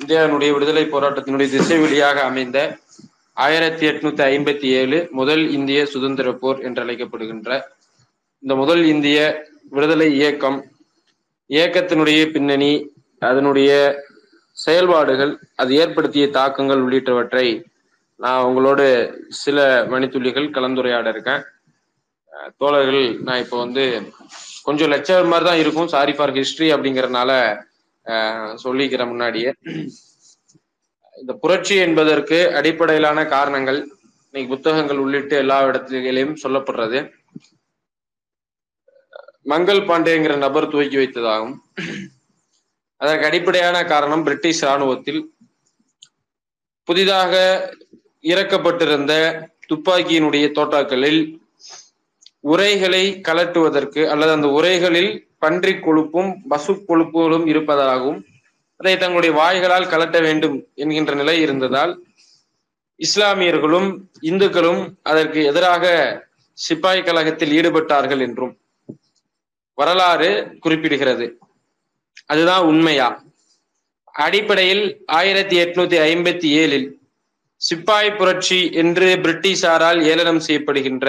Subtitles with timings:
[0.00, 2.58] இந்தியாவினுடைய விடுதலை போராட்டத்தினுடைய திசை வழியாக அமைந்த
[3.36, 7.50] ஆயிரத்தி எட்நூத்தி ஐம்பத்தி ஏழு முதல் இந்திய சுதந்திர போர் என்று அழைக்கப்படுகின்ற
[8.42, 9.18] இந்த முதல் இந்திய
[9.76, 10.58] விடுதலை இயக்கம்
[11.50, 12.72] இயக்கத்தினுடைய பின்னணி
[13.22, 13.70] அதனுடைய
[14.56, 15.32] செயல்பாடுகள்
[15.62, 17.46] அது ஏற்படுத்திய தாக்கங்கள் உள்ளிட்டவற்றை
[18.20, 18.86] நான் உங்களோடு
[19.42, 19.58] சில
[19.92, 21.42] மணித்துளிகள் கலந்துரையாட இருக்கேன்.
[22.60, 23.84] தோழர்கள் நான் இப்போ வந்து
[24.66, 25.90] கொஞ்சம் லெக்சர் மாதிரி தான் இருக்கும்.
[25.94, 27.30] சாரி ஃபார் ஹிஸ்டரி அப்படிங்கறதுனால
[28.64, 29.52] சொல்லிக்கிற முன்னாடியே.
[31.16, 33.78] இந்த புரட்சி என்பதற்கு அடிப்படையிலான காரணங்கள்
[34.24, 37.12] இன்னைக்கு புத்தகங்கள் உள்ளிட்டு எல்லா இடத்துலையும் சொல்லப்படுறது.
[39.42, 41.54] மங்கள் பாண்டேங்கிற நபர் துவக்கி வைத்ததாகும்.
[42.96, 45.20] அதற்கு அடிப்படையான காரணம் பிரிட்டிஷ் இராணுவத்தில்
[46.84, 47.34] புதிதாக
[48.22, 49.12] இறக்கப்பட்டிருந்த
[49.68, 51.40] துப்பாக்கியினுடைய தோட்டாக்களில்
[52.40, 58.26] உரைகளை கலட்டுவதற்கு அல்லது அந்த உரைகளில் பன்றி கொழுப்பும் பசு கொழுப்புகளும் இருப்பதாகவும்
[58.76, 62.02] அதை தங்களுடைய வாய்களால் கலட்ட வேண்டும் என்கின்ற நிலை இருந்ததால்
[63.00, 63.88] இஸ்லாமியர்களும்
[64.20, 65.84] இந்துக்களும் அதற்கு எதிராக
[66.58, 68.56] சிப்பாய் கழகத்தில் ஈடுபட்டார்கள் என்றும்
[69.74, 71.26] வரலாறு குறிப்பிடுகிறது.
[72.26, 73.22] அதுதான் உண்மையா?
[74.12, 76.88] அடிப்படையில் ஆயிரத்தி எட்நூத்தி ஐம்பத்தி ஏழில்
[77.60, 81.06] சிப்பாய் புரட்சி என்று பிரிட்டிஷாரால் ஏளனம் செய்யப்படுகின்ற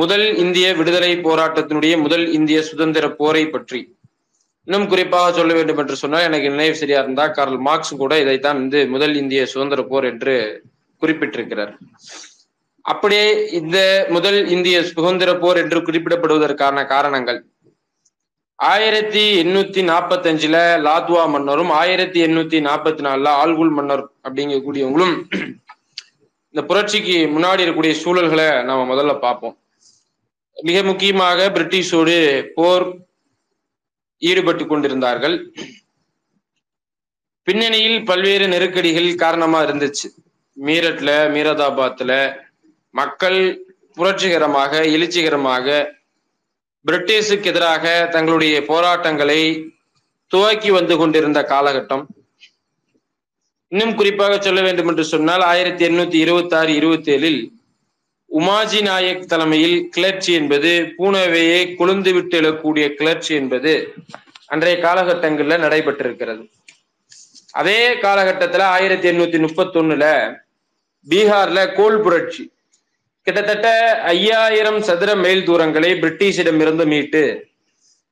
[0.00, 3.80] முதல் இந்திய விடுதலை போராட்டத்தினுடைய முதல் இந்திய சுதந்திர போரை பற்றி.
[4.66, 8.80] இன்னும் குறிப்பாக சொல்ல வேண்டும் என்று சொன்னால் எனக்கு நினைவு சரியா இருந்தா கார்ல் மார்க்ஸ் கூட இதைத்தான் வந்து
[8.94, 10.34] முதல் இந்திய சுதந்திர போர் என்று
[11.02, 11.72] குறிப்பிட்டிருக்கிறார்.
[12.92, 13.26] அப்படியே
[13.60, 13.78] இந்த
[14.16, 17.40] முதல் இந்திய சுதந்திர போர் என்று குறிப்பிடப்படுவதற்கான காரணங்கள்.
[18.58, 25.14] ஆயிரத்தி எண்ணூத்தி நாற்பத்தி அஞ்சுல லாத்வா மன்னரும் ஆயிரத்தி எண்ணூத்தி நாற்பத்தி நாலுல ஆல்குல் மன்னர் அப்படிங்கக்கூடியவங்களும்
[26.54, 29.56] இந்த புரட்சிக்கு முன்னாடி இருக்கக்கூடிய சூழல்களை நம்ம முதல்ல பார்ப்போம்.
[30.56, 32.16] மிக முக்கியமாக பிரிட்டிஷோடு
[32.54, 32.86] போர்
[34.18, 35.36] ஈடுபட்டு கொண்டிருந்தார்கள்.
[37.46, 40.08] பின்னணியில் பல்வேறு நெருக்கடிகள் காரணமா இருந்துச்சு.
[40.56, 42.12] மீரட்ல மீரதாபாத்ல
[42.90, 43.38] மக்கள்
[43.96, 45.66] புரட்சிகரமாக எழுச்சிகரமாக
[46.84, 49.40] பிரிட்டிஷுக்கு எதிராக தங்களுடைய போராட்டங்களை
[50.26, 52.04] துவக்கி வந்து கொண்டிருந்த காலகட்டம்.
[53.68, 57.40] இன்னும் குறிப்பாக சொல்ல வேண்டும் என்று சொன்னால் ஆயிரத்தி எண்ணூத்தி இருபத்தி ஆறு இருபத்தி ஏழில்
[58.38, 63.94] உமாஜி நாயக் தலைமையில் கிளர்ச்சி என்பது பூனேவையே கொழுந்து விட்டு எழக்கூடிய கிளர்ச்சி என்பது
[64.46, 66.50] அன்றைய காலகட்டங்களில் நடைபெற்றிருக்கிறது.
[67.52, 70.36] அதே காலகட்டத்துல ஆயிரத்தி எண்ணூத்தி முப்பத்தி ஒண்ணுல
[71.08, 72.52] பீகார்ல கோல் புரட்சி.
[73.22, 73.68] கிட்டத்தட்ட
[74.02, 77.46] ஐயாயிரம் சதுர மைல் தூரங்களை பிரிட்டிஷிடம் இருந்து மீட்டு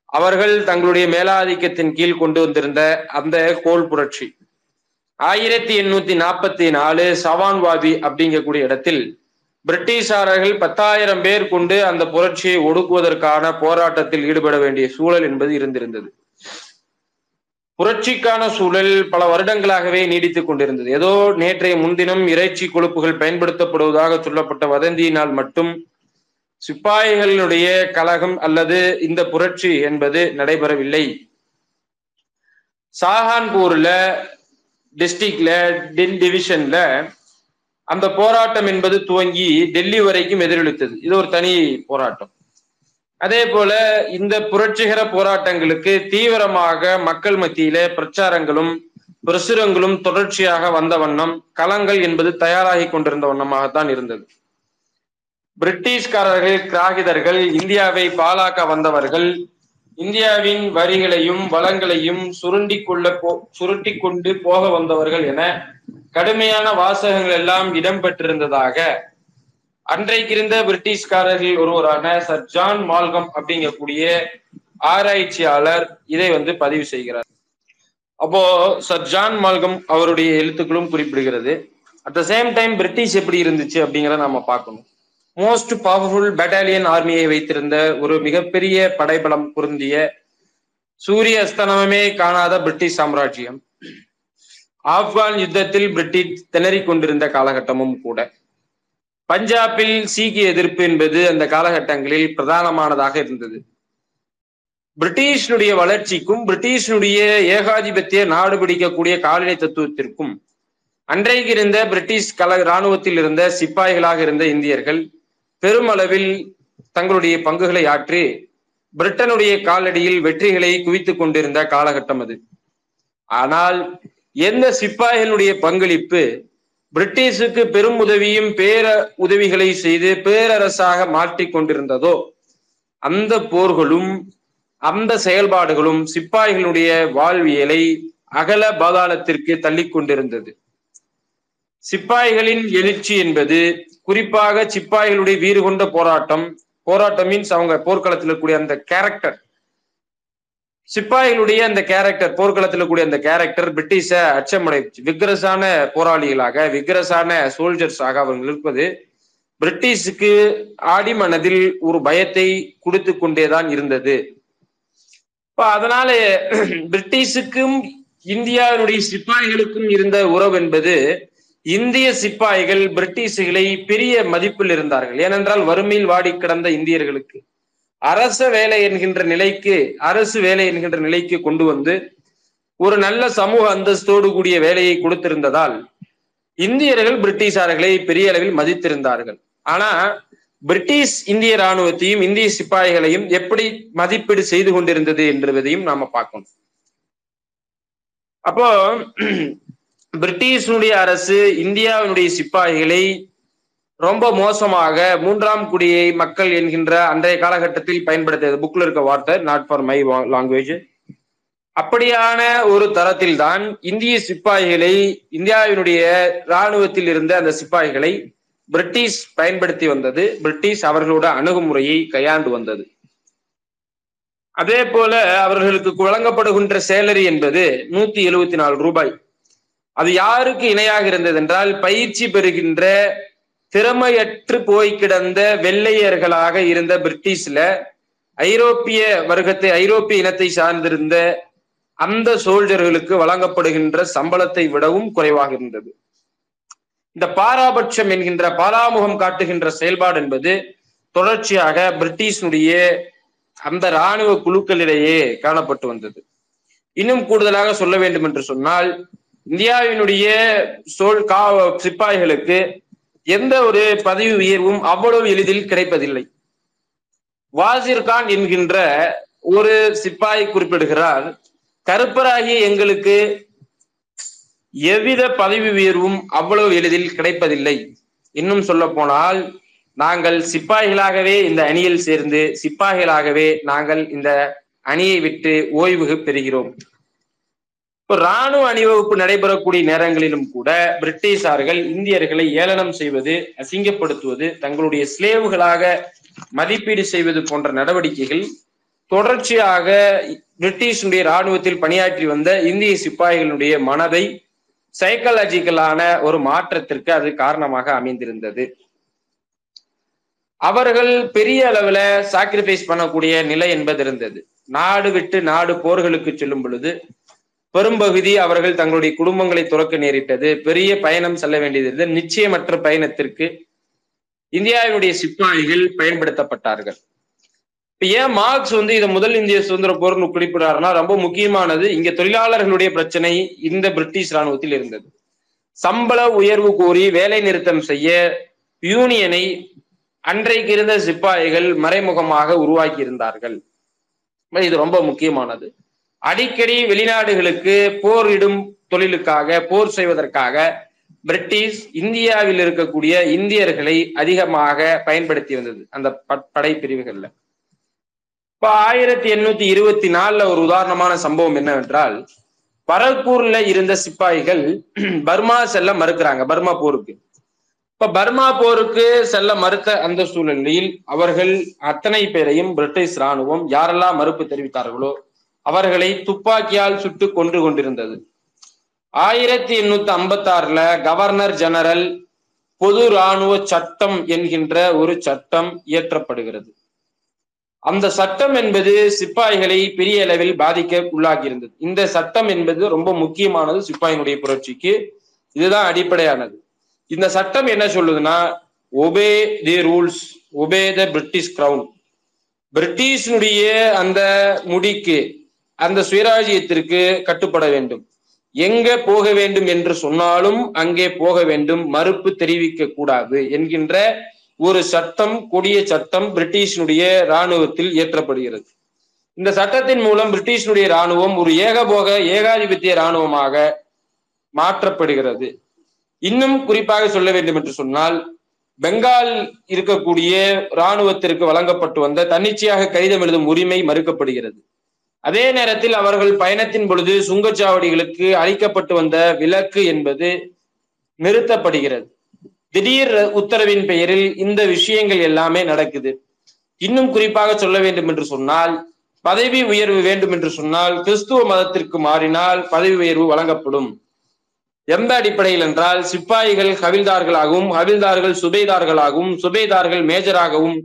[0.05, 4.37] அவர்கள் தங்களுடைய மேலாதிக்கத்தின் கீழ் கொண்டு வந்திருந்த அந்த கோல் புரட்சி.
[5.15, 9.22] ஆயிரத்தி எண்ணூத்தி நாற்பத்தி நாலு சவான்வாதி அப்படிங்கக்கூடிய இடத்தில்
[9.67, 16.09] பிரிட்டிஷாரர்கள் பத்தாயிரம் பேர் கொண்டு அந்த புரட்சியை ஒடுக்குவதற்கான போராட்டத்தில் ஈடுபட வேண்டிய சூழல் என்பது இருந்திருந்தது.
[17.79, 20.89] புரட்சிக்கான சூழல் பல வருடங்களாகவே நீடித்துக் கொண்டிருந்தது.
[20.91, 25.71] ஏதோ நேற்றைய முன்தினம் இறைச்சி கொழுப்புகள் பயன்படுத்தப்படுவதாக சொல்லப்பட்ட வதந்தியினால் மட்டும்
[26.61, 31.03] சிப்பாய்களுடைய கழகம் அல்லது இந்த புரட்சி என்பது நடைபெறவில்லை.
[32.95, 33.89] சாஹான்பூர்ல
[34.95, 35.51] டிஸ்ட்ரிக்ட்ல
[35.97, 36.77] டின் டிவிஷன்ல
[37.87, 40.95] அந்த போராட்டம் என்பது துவங்கி டெல்லி வரைக்கும் எதிரொலித்தது.
[41.05, 41.51] இது ஒரு தனி
[41.87, 42.31] போராட்டம்.
[43.25, 43.71] அதே போல
[44.17, 48.71] இந்த புரட்சிகர போராட்டங்களுக்கு தீவிரமாக மக்கள் மத்தியில பிரச்சாரங்களும்
[49.27, 54.23] பிரசுரங்களும் தொடர்ச்சியாக வந்த வண்ணம் களங்கள் என்பது தயாராகி கொண்டிருந்த வண்ணமாகத்தான் இருந்தது.
[55.57, 59.27] பிரிட்டிஷ்காரர்கள் கிராகிதர்கள் இந்தியாவை பாலாக்க வந்தவர்கள்
[59.97, 65.41] இந்தியாவின் வரிகளையும் வளங்களையும் சுருண்டி கொள்ள போ சுருட்டி கொண்டு போக வந்தவர்கள் என
[66.15, 68.77] கடுமையான வாசகங்கள் எல்லாம் இடம்பெற்றிருந்ததாக
[69.93, 74.03] அன்றைக்கு இருந்த பிரிட்டிஷ்காரர்கள் ஒருவரான சர் ஜான் மால்கம் அப்படிங்கக்கூடிய
[74.91, 75.85] ஆராய்ச்சியாளர்
[76.15, 77.27] இதை வந்து பதிவு செய்கிறார்.
[78.19, 78.41] அப்போ
[78.87, 81.53] சர் ஜான் மால்கம் அவருடைய எழுத்துக்களும் குறிப்பிடுகிறது.
[82.05, 84.85] At the same time British எப்படி இருந்துச்சு அப்படிங்கிறத நாம பார்க்கணும்.
[85.37, 89.95] மோஸ்ட் பவர்ஃபுல் பெட்டாலியன் ஆர்மியை வைத்திருந்த ஒரு மிகப்பெரிய படைபலம் பொருந்திய
[91.01, 93.57] சூரிய அஸ்தனமே காணாத பிரிட்டிஷ் சாம்ராஜ்யம்.
[94.85, 98.19] ஆப்கான் யுத்தத்தில் பிரிட்டிஷ் திணறிக் கொண்டிருந்த காலகட்டமும் கூட.
[99.33, 103.57] பஞ்சாபில் சீக்கிய எதிர்ப்பு என்பது அந்த காலகட்டங்களில் பிரதானமானதாக இருந்தது.
[104.97, 107.19] பிரிட்டிஷனுடைய வளர்ச்சிக்கும் பிரிட்டிஷனுடைய
[107.57, 110.33] ஏகாதிபத்திய நாடு பிடிக்கக்கூடிய காலனி தத்துவத்திற்கும்
[111.09, 115.01] அன்றைக்கு இருந்த பிரிட்டிஷ் கல இராணுவத்தில் இருந்த சிப்பாய்களாக இருந்த இந்தியர்கள்
[115.63, 116.29] பெருமளவில்
[116.91, 118.21] தங்களுடைய பங்குகளை ஆற்றி
[118.95, 122.35] பிரிட்டனுடைய காலடியில் வெற்றிகளை குவித்துக் கொண்டிருந்த காலகட்டம் அது.
[123.29, 123.79] ஆனால்
[124.35, 126.45] எந்த சிப்பாய்களுடைய பங்களிப்பு
[126.93, 132.15] பிரிட்டிஷுக்கு பெரும் உதவியும் பேர உதவிகளை செய்து பேரரசாக மாற்றிக் கொண்டிருந்ததோ
[132.99, 134.25] அந்த போர்களும்
[134.77, 140.57] அந்த செயல்பாடுகளும் சிப்பாய்களுடைய வாழ்வியலை அகல பாதாளத்திற்கு தள்ளி கொண்டிருந்தது.
[141.79, 149.42] சிப்பாய்களின் எழுச்சி என்பது குறிப்பாக சிப்பாய்களுடைய வீறு கொண்ட போராட்டம் போராட்டம் மீன்ஸ் அவங்க போர்க்களத்தில் இருக்கக்கூடிய அந்த கேரக்டர்
[150.89, 154.09] சிப்பாய்களுடைய அந்த கேரக்டர் போர்க்களத்தில் கூடிய அந்த கேரக்டர் பிரிட்டிஷ
[154.39, 155.63] அச்சமடை விக்ரஸான
[155.95, 158.85] போராளிகளாக விக்ரஸான சோல்ஜர்ஸாக அவர்கள் இருப்பது
[159.61, 160.31] பிரிட்டிஷுக்கு
[160.95, 162.47] ஆடி மனதில் ஒரு பயத்தை
[162.79, 164.15] கொடுத்து கொண்டேதான் இருந்தது.
[165.49, 166.09] இப்போ அதனால
[166.93, 167.75] பிரிட்டிஷுக்கும்
[168.25, 170.95] இந்தியாவினுடைய சிப்பாய்களுக்கும் இருந்த உறவு என்பது
[171.65, 175.19] இந்திய சிப்பாய்கள் பிரிட்டிஷுகளை பெரிய மதிப்பில் இருந்தார்கள்.
[175.19, 177.37] ஏனென்றால் வறுமையில் வாடி கிடந்த இந்தியர்களுக்கு.
[178.11, 179.75] அரச வேலை என்கின்ற நிலைக்கு
[180.09, 181.93] அரசு வேலை என்கின்ற நிலைக்கு கொண்டு வந்து
[182.79, 185.75] ஒரு நல்ல சமூக அந்தஸ்தோடு கூடிய வேலையை கொடுத்திருந்ததால்
[186.59, 189.37] இந்தியர்கள் பிரிட்டிஷார்களை பெரிய அளவில் மதித்திருந்தார்கள்.
[189.73, 189.89] ஆனா
[190.69, 193.65] பிரிட்டிஷ் இந்திய ராணுவத்தையும் இந்திய சிப்பாய்களையும் எப்படி
[193.99, 196.51] மதிப்பீடு செய்து கொண்டிருந்தது என்பதையும் நாம பார்க்கணும்.
[198.45, 198.69] அப்போ
[200.13, 203.03] பிரிட்டிஷனுடைய அரசு இந்தியாவினுடைய சிப்பாய்களை
[203.99, 208.57] ரொம்ப மோசமாக மூன்றாம் குடியை மக்கள் என்கின்ற அன்றைய காலகட்டத்தில் பயன்படுத்தியது.
[208.63, 209.97] புக்ல இருக்க வார்த்தை நாட் ஃபார் மை
[210.33, 210.73] லாங்குவேஜ்
[211.75, 214.93] அப்படியான ஒரு தரத்தில் தான் இந்திய சிப்பாய்களை
[215.37, 216.01] இந்தியாவினுடைய
[216.49, 218.11] இராணுவத்தில் இருந்த அந்த சிப்பாய்களை
[218.69, 220.23] பிரிட்டிஷ் பயன்படுத்தி வந்தது.
[220.43, 222.83] பிரிட்டிஷ் அவர்களோட அணுகுமுறையை கையாண்டு வந்தது.
[224.51, 225.13] அதே போல
[225.45, 229.11] அவர்களுக்கு வழங்கப்படுகின்ற சேலரி என்பது நூத்தி எழுபத்தி நாலு ரூபாய்.
[229.97, 232.83] அது யாருக்கு இணையாக இருந்தது என்றால் பயிற்சி பெறுகின்ற
[233.73, 237.59] திறமையற்று போய் கிடந்த வெள்ளையர்களாக இருந்த பிரிட்டிஷ்ல
[238.37, 241.15] ஐரோப்பிய வர்க்கத்தை ஐரோப்பிய இனத்தை சார்ந்திருந்த
[241.99, 245.89] அந்த சோல்ஜர்களுக்கு வழங்கப்படுகின்ற சம்பளத்தை விடவும் குறைவாக இருந்தது.
[247.15, 250.53] இந்த பாராபட்சம் என்கின்ற பாராமுகம் காட்டுகின்ற செயல்பாடு என்பது
[251.15, 252.71] தொடர்ச்சியாக பிரிட்டிஷனுடைய
[253.57, 256.19] அந்த இராணுவ குழுக்களிடையே காணப்பட்டு வந்தது.
[256.97, 258.89] இன்னும் கூடுதலாக சொல்ல வேண்டும் என்று சொன்னால்
[259.47, 260.25] இந்தியாவினுடைய
[260.95, 261.43] சோல் கா
[261.83, 262.57] சிப்பாய்களுக்கு
[263.27, 266.23] எந்த ஒரு பதவி உயர்வும் அவ்வளவு எளிதில் கிடைப்பதில்லை.
[267.49, 268.75] வாசிர் கான் என்கின்ற
[269.55, 271.25] ஒரு சிப்பாய் குறிப்பிடுகிறார்
[271.87, 273.15] கருப்பராகிய எங்களுக்கு
[274.73, 277.75] எவ்வித பதவி உயர்வும் அவ்வளவு எளிதில் கிடைப்பதில்லை.
[278.31, 279.39] இன்னும் சொல்ல போனால்
[279.93, 284.29] நாங்கள் சிப்பாய்களாகவே இந்த அணியில் சேர்ந்து சிப்பாய்களாகவே நாங்கள் இந்த
[284.81, 286.71] அணியை விட்டு ஓய்வு பெறுகிறோம்.
[288.03, 290.69] இப்போ ராணுவ அணிவகுப்பு நடைபெறக்கூடிய நேரங்களிலும் கூட
[291.01, 295.93] பிரிட்டிஷார்கள் இந்தியர்களை ஏளனம் செய்வது அசிங்கப்படுத்துவது தங்களுடைய ஸ்லேவுகளாக
[296.51, 298.43] மதிப்பீடு செய்வது போன்ற நடவடிக்கைகள்
[299.11, 299.87] தொடர்ச்சியாக
[300.59, 304.23] பிரிட்டிஷனுடைய ராணுவத்தில் பணியாற்றி வந்த இந்திய சிப்பாய்களுடைய மனதை
[304.95, 308.65] சைக்கலாஜிக்கலான ஒரு மாற்றத்திற்கு அது காரணமாக அமைந்திருந்தது.
[310.61, 311.99] அவர்கள் பெரிய அளவுல
[312.31, 316.91] சாக்ரிஃபைஸ் பண்ணக்கூடிய நிலை என்பது இருந்தது நாடு விட்டு நாடு போர்களுக்கு செல்லும் பொழுது
[317.75, 320.49] பெரும்பகுதி அவர்கள் தங்களுடைய குடும்பங்களை துறக்க நேரிட்டது.
[320.67, 323.45] பெரிய பயணம் செல்ல வேண்டியது நிச்சயமற்ற பயணத்திற்கு
[324.53, 326.97] இந்தியாவினுடைய சிப்பாய்கள் பயன்படுத்தப்பட்டார்கள்.
[327.93, 333.31] இப்ப ஏன் மார்க்ஸ் வந்து இதை முதல் இந்திய சுதந்திர போர்னு குறிப்பிடுறாருன்னா ரொம்ப முக்கியமானது இங்க தொழிலாளர்களுடைய பிரச்சனை
[333.69, 335.07] இந்த பிரிட்டிஷ் ராணுவத்தில் இருந்தது.
[335.77, 338.09] சம்பள உயர்வு கோரி வேலை நிறுத்தம் செய்ய
[338.83, 339.43] யூனியனை
[340.31, 343.55] அன்றைக்கு இருந்த சிப்பாய்கள் மறைமுகமாக உருவாக்கி இருந்தார்கள்
[344.67, 345.67] இது ரொம்ப முக்கியமானது.
[346.23, 350.55] அடிக்கடி வெளிநாடுகளுக்கு போரிடும் தொழிலுக்காக போர் செய்வதற்காக
[351.25, 356.11] பிரிட்டிஷ் இந்தியாவில் இருக்கக்கூடிய இந்தியர்களை அதிகமாக பயன்படுத்தி வந்தது அந்த
[356.51, 357.25] படை பிரிவுகள்ல
[358.55, 362.25] இப்ப ஆயிரத்தி எண்ணூத்தி இருபத்தி நாலுல ஒரு உதாரணமான சம்பவம் என்னவென்றால்
[362.89, 364.63] பரல்பூர்ல இருந்த சிப்பாய்கள்
[365.23, 367.13] பர்மா செல்ல மறுக்கிறாங்க பர்மா போருக்கு.
[367.91, 375.11] இப்ப பர்மா போருக்கு செல்ல மறுத்த அந்த சூழ்நிலையில் அவர்கள் அத்தனை பேரையும் பிரிட்டிஷ் ராணுவம் யாரெல்லாம் மறுப்பு தெரிவித்தார்களோ
[375.65, 378.27] அவர்களை துப்பாக்கியால் சுட்டு கொன்று கொண்டிருந்தது.
[379.09, 382.25] ஆயிரத்தி எண்ணூத்தி ஐம்பத்தி ஆறுல கவர்னர் ஜெனரல்
[382.77, 386.69] பொது இராணுவ சட்டம் என்கின்ற ஒரு சட்டம் இயற்றப்படுகிறது.
[387.79, 394.35] அந்த சட்டம் என்பது சிப்பாய்களை பெரிய அளவில் பாதிக்க உள்ளாகி இருந்தது இந்த சட்டம் என்பது ரொம்ப முக்கியமானது சிப்பாயினுடைய
[394.39, 394.93] புரட்சிக்கு.
[395.51, 396.55] இதுதான் அடிப்படையானது.
[397.07, 398.37] இந்த சட்டம் என்ன சொல்லுதுன்னா
[398.91, 399.29] obey
[399.63, 400.21] the rules
[400.53, 401.85] obey the British crown
[402.75, 404.19] பிரிட்டிஷனுடைய அந்த
[404.63, 405.17] முடிக்கு
[405.75, 408.03] அந்த சுயராஜ்யத்திற்கு கட்டுப்பட வேண்டும்.
[408.55, 413.95] எங்க போக வேண்டும் என்று சொன்னாலும் அங்கே போக வேண்டும் மறுப்பு தெரிவிக்க கூடாது என்கின்ற
[414.57, 418.67] ஒரு சட்டம் கொடிய சட்டம் பிரிட்டிஷினுடைய இராணுவத்தில் இயற்றப்படுகிறது.
[419.37, 423.63] இந்த சட்டத்தின் மூலம் பிரிட்டிஷினுடைய இராணுவம் ஒரு ஏகபோக ஏகாதிபத்திய இராணுவமாக
[424.55, 425.47] மாற்றப்படுகிறது.
[426.19, 428.17] இன்னும் குறிப்பாக சொல்ல வேண்டும் என்று சொன்னால்
[428.81, 429.31] பெங்கால்
[429.73, 430.33] இருக்கக்கூடிய
[430.77, 434.59] இராணுவத்திற்கு வழங்கப்பட்டு வந்த தன்னிச்சையாக கடிதம் எழுதும் உரிமை மறுக்கப்படுகிறது.
[435.23, 440.29] அதே நேரத்தில் அவர்கள் பயணத்தின் பொழுது சுங்கச்சாவடிகளுக்கு அளிக்கப்பட்டு வந்த விலக்கு என்பது
[441.19, 442.07] நிறுத்தப்படுகிறது.
[442.69, 446.11] திடீர் உத்தரவின் பெயரில் இந்த விஷயங்கள் எல்லாமே நடக்குது.
[446.81, 448.73] இன்னும் குறிப்பாக சொல்ல வேண்டும் என்று சொன்னால்
[449.25, 453.89] பதவி உயர்வு வேண்டும் என்று சொன்னால் கிறிஸ்துவ மதத்திற்கு மாறினால் பதவி உயர்வு வழங்கப்படும்.
[454.87, 460.77] எந்த அடிப்படையில் என்றால் சிப்பாய்கள் ஹவில்தார்களாகவும் ஹவில்தார்கள் சுபேதார்களாகவும் சுபேதார்கள் மேஜராகவும்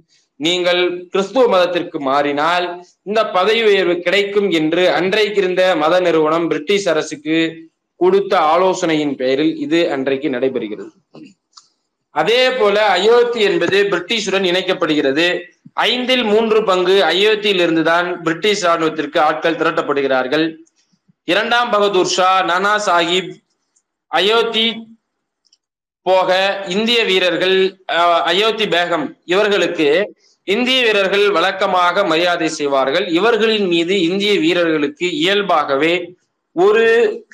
[0.46, 2.66] நீங்கள் கிறிஸ்துவ மதத்திற்கு மாறினால்
[3.08, 7.38] இந்த பதவி உயர்வு கிடைக்கும் என்று அன்றைக்கு இருந்த மத நிறுவனம் பிரிட்டிஷ் அரசுக்கு
[8.00, 10.92] கொடுத்த ஆலோசனையின் பெயரில் இது அன்றைக்கு நடைபெறுகிறது.
[12.14, 15.26] அதே போல அயோத்தி என்பது பிரிட்டிஷுடன் இணைக்கப்படுகிறது.
[15.88, 20.46] ஐந்தில் மூன்று பங்கு அயோத்தியில் இருந்துதான் பிரிட்டிஷ் ராணுவத்திற்கு ஆட்கள் திரட்டப்படுகிறார்கள்.
[21.28, 23.32] இரண்டாம் பகதூர் ஷா நானா சாஹிப்
[24.12, 24.66] அயோத்தி
[26.06, 26.30] போக
[26.74, 27.56] இந்திய வீரர்கள்
[28.30, 29.88] அயோத்தி பேகம் இவர்களுக்கு
[30.54, 33.06] இந்திய வீரர்கள் வழக்கமாக மரியாதை செய்வார்கள்.
[33.18, 35.94] இவர்களின் மீது இந்திய வீரர்களுக்கு இயல்பாகவே
[36.56, 36.86] ஒரு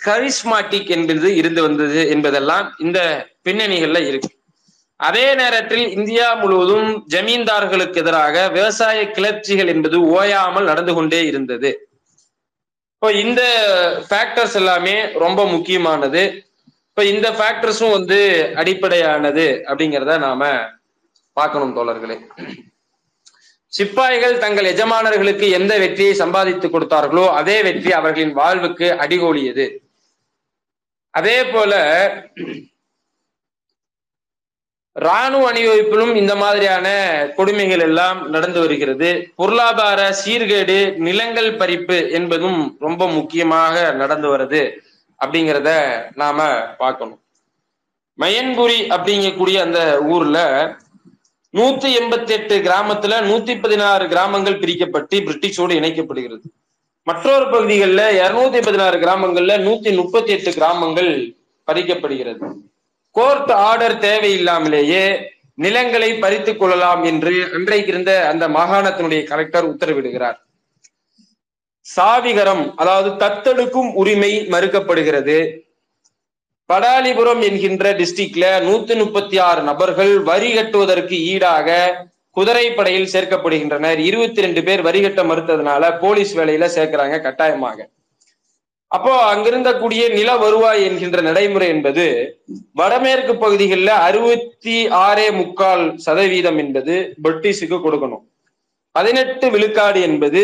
[0.06, 2.98] கரிஸ்மாட்டிக் என்பது இருந்து வந்தது என்பதெல்லாம் இந்த
[3.46, 4.30] பின்னணிகள்ல இருக்கு.
[5.00, 11.70] அதே நேரத்தில் இந்தியா முழுவதும் ஜமீன்தார்களுக்கு எதிராக விவசாய கிளர்ச்சிகள் என்பது ஓயாமல் நடந்து கொண்டே இருந்தது.
[12.96, 13.42] இப்போ இந்த
[14.10, 16.22] ஃபேக்டர்ஸ் எல்லாமே ரொம்ப முக்கியமானது.
[16.90, 18.18] இப்ப இந்த ஃபேக்டர்ஸும் வந்து
[18.54, 20.52] அடிப்படையானது அப்படிங்கிறத நாம
[21.36, 22.16] பார்க்கணும் தோழர்களே.
[23.76, 29.66] சிப்பாய்கள் தங்கள் எஜமானர்களுக்கு எந்த வெற்றியை சம்பாதித்து கொடுத்தார்களோ அதே வெற்றி அவர்களின் வாழ்வுக்கு அடிகோலியது.
[31.18, 31.72] அதே போல
[34.96, 36.86] இராணுவ அணிவகுப்பிலும் இந்த மாதிரியான
[37.36, 39.08] கொடுமைகள் எல்லாம் நடந்து வருகிறது.
[39.40, 44.62] பொருளாதார சீர்கேடு நிலங்கள் பறிப்பு என்பதும் ரொம்ப முக்கியமாக நடந்து வருது
[45.20, 45.70] அப்படிங்கிறத
[46.22, 46.46] நாம
[46.82, 47.20] பார்க்கணும்.
[48.18, 49.80] மயன்புரி அப்படிங்கக்கூடிய அந்த
[50.14, 50.38] ஊர்ல
[51.54, 56.42] நூத்தி எண்பத்தி எட்டு கிராமத்துல நூத்தி பதினாறு கிராமங்கள் பிரிக்கப்பட்டு பிரிட்டிஷோடு இணைக்கப்படுகிறது.
[57.02, 61.34] மற்றொரு பகுதிகளில் இருநூத்தி பதினாறு கிராமங்கள்ல நூத்தி முப்பத்தி எட்டு கிராமங்கள்
[61.66, 62.52] பறிக்கப்படுகிறது.
[63.10, 70.36] கோர்ட் ஆர்டர் தேவையில்லாமலேயே நிலங்களை பறித்துக் கொள்ளலாம் என்று அன்றைக்கு இருந்த அந்த மாகாணத்தினுடைய கலெக்டர் உத்தரவிடுகிறார்.
[71.96, 75.63] சாவிகரம் அதாவது தத்தெடுக்கும் உரிமை மறுக்கப்படுகிறது.
[76.70, 81.68] படாலிபுரம் என்கின்ற டிஸ்ட்ரிக்ட்ல நூத்தி முப்பத்தி ஆறு நபர்கள் வரி கட்டுவதற்கு ஈடாக
[82.36, 83.98] குதிரைப்படையில் சேர்க்கப்படுகின்றனர்.
[84.08, 87.78] இருபத்தி ரெண்டு பேர் வரி கட்ட மறுத்ததுனால போலீஸ் வேலையில சேர்க்கிறாங்க கட்டாயமாக.
[88.96, 92.04] அப்போ அங்கிருந்த கூடிய நில வருவாய் என்கின்ற நடைமுறை என்பது
[92.80, 96.94] வடமேற்கு பகுதிகளில் அறுபத்தி ஆறே முக்கால் சதவீதம் என்பது
[97.24, 98.24] பிரிட்டிஷுக்கு கொடுக்கணும்.
[98.94, 100.42] பதினெட்டு விழுக்காடு என்பது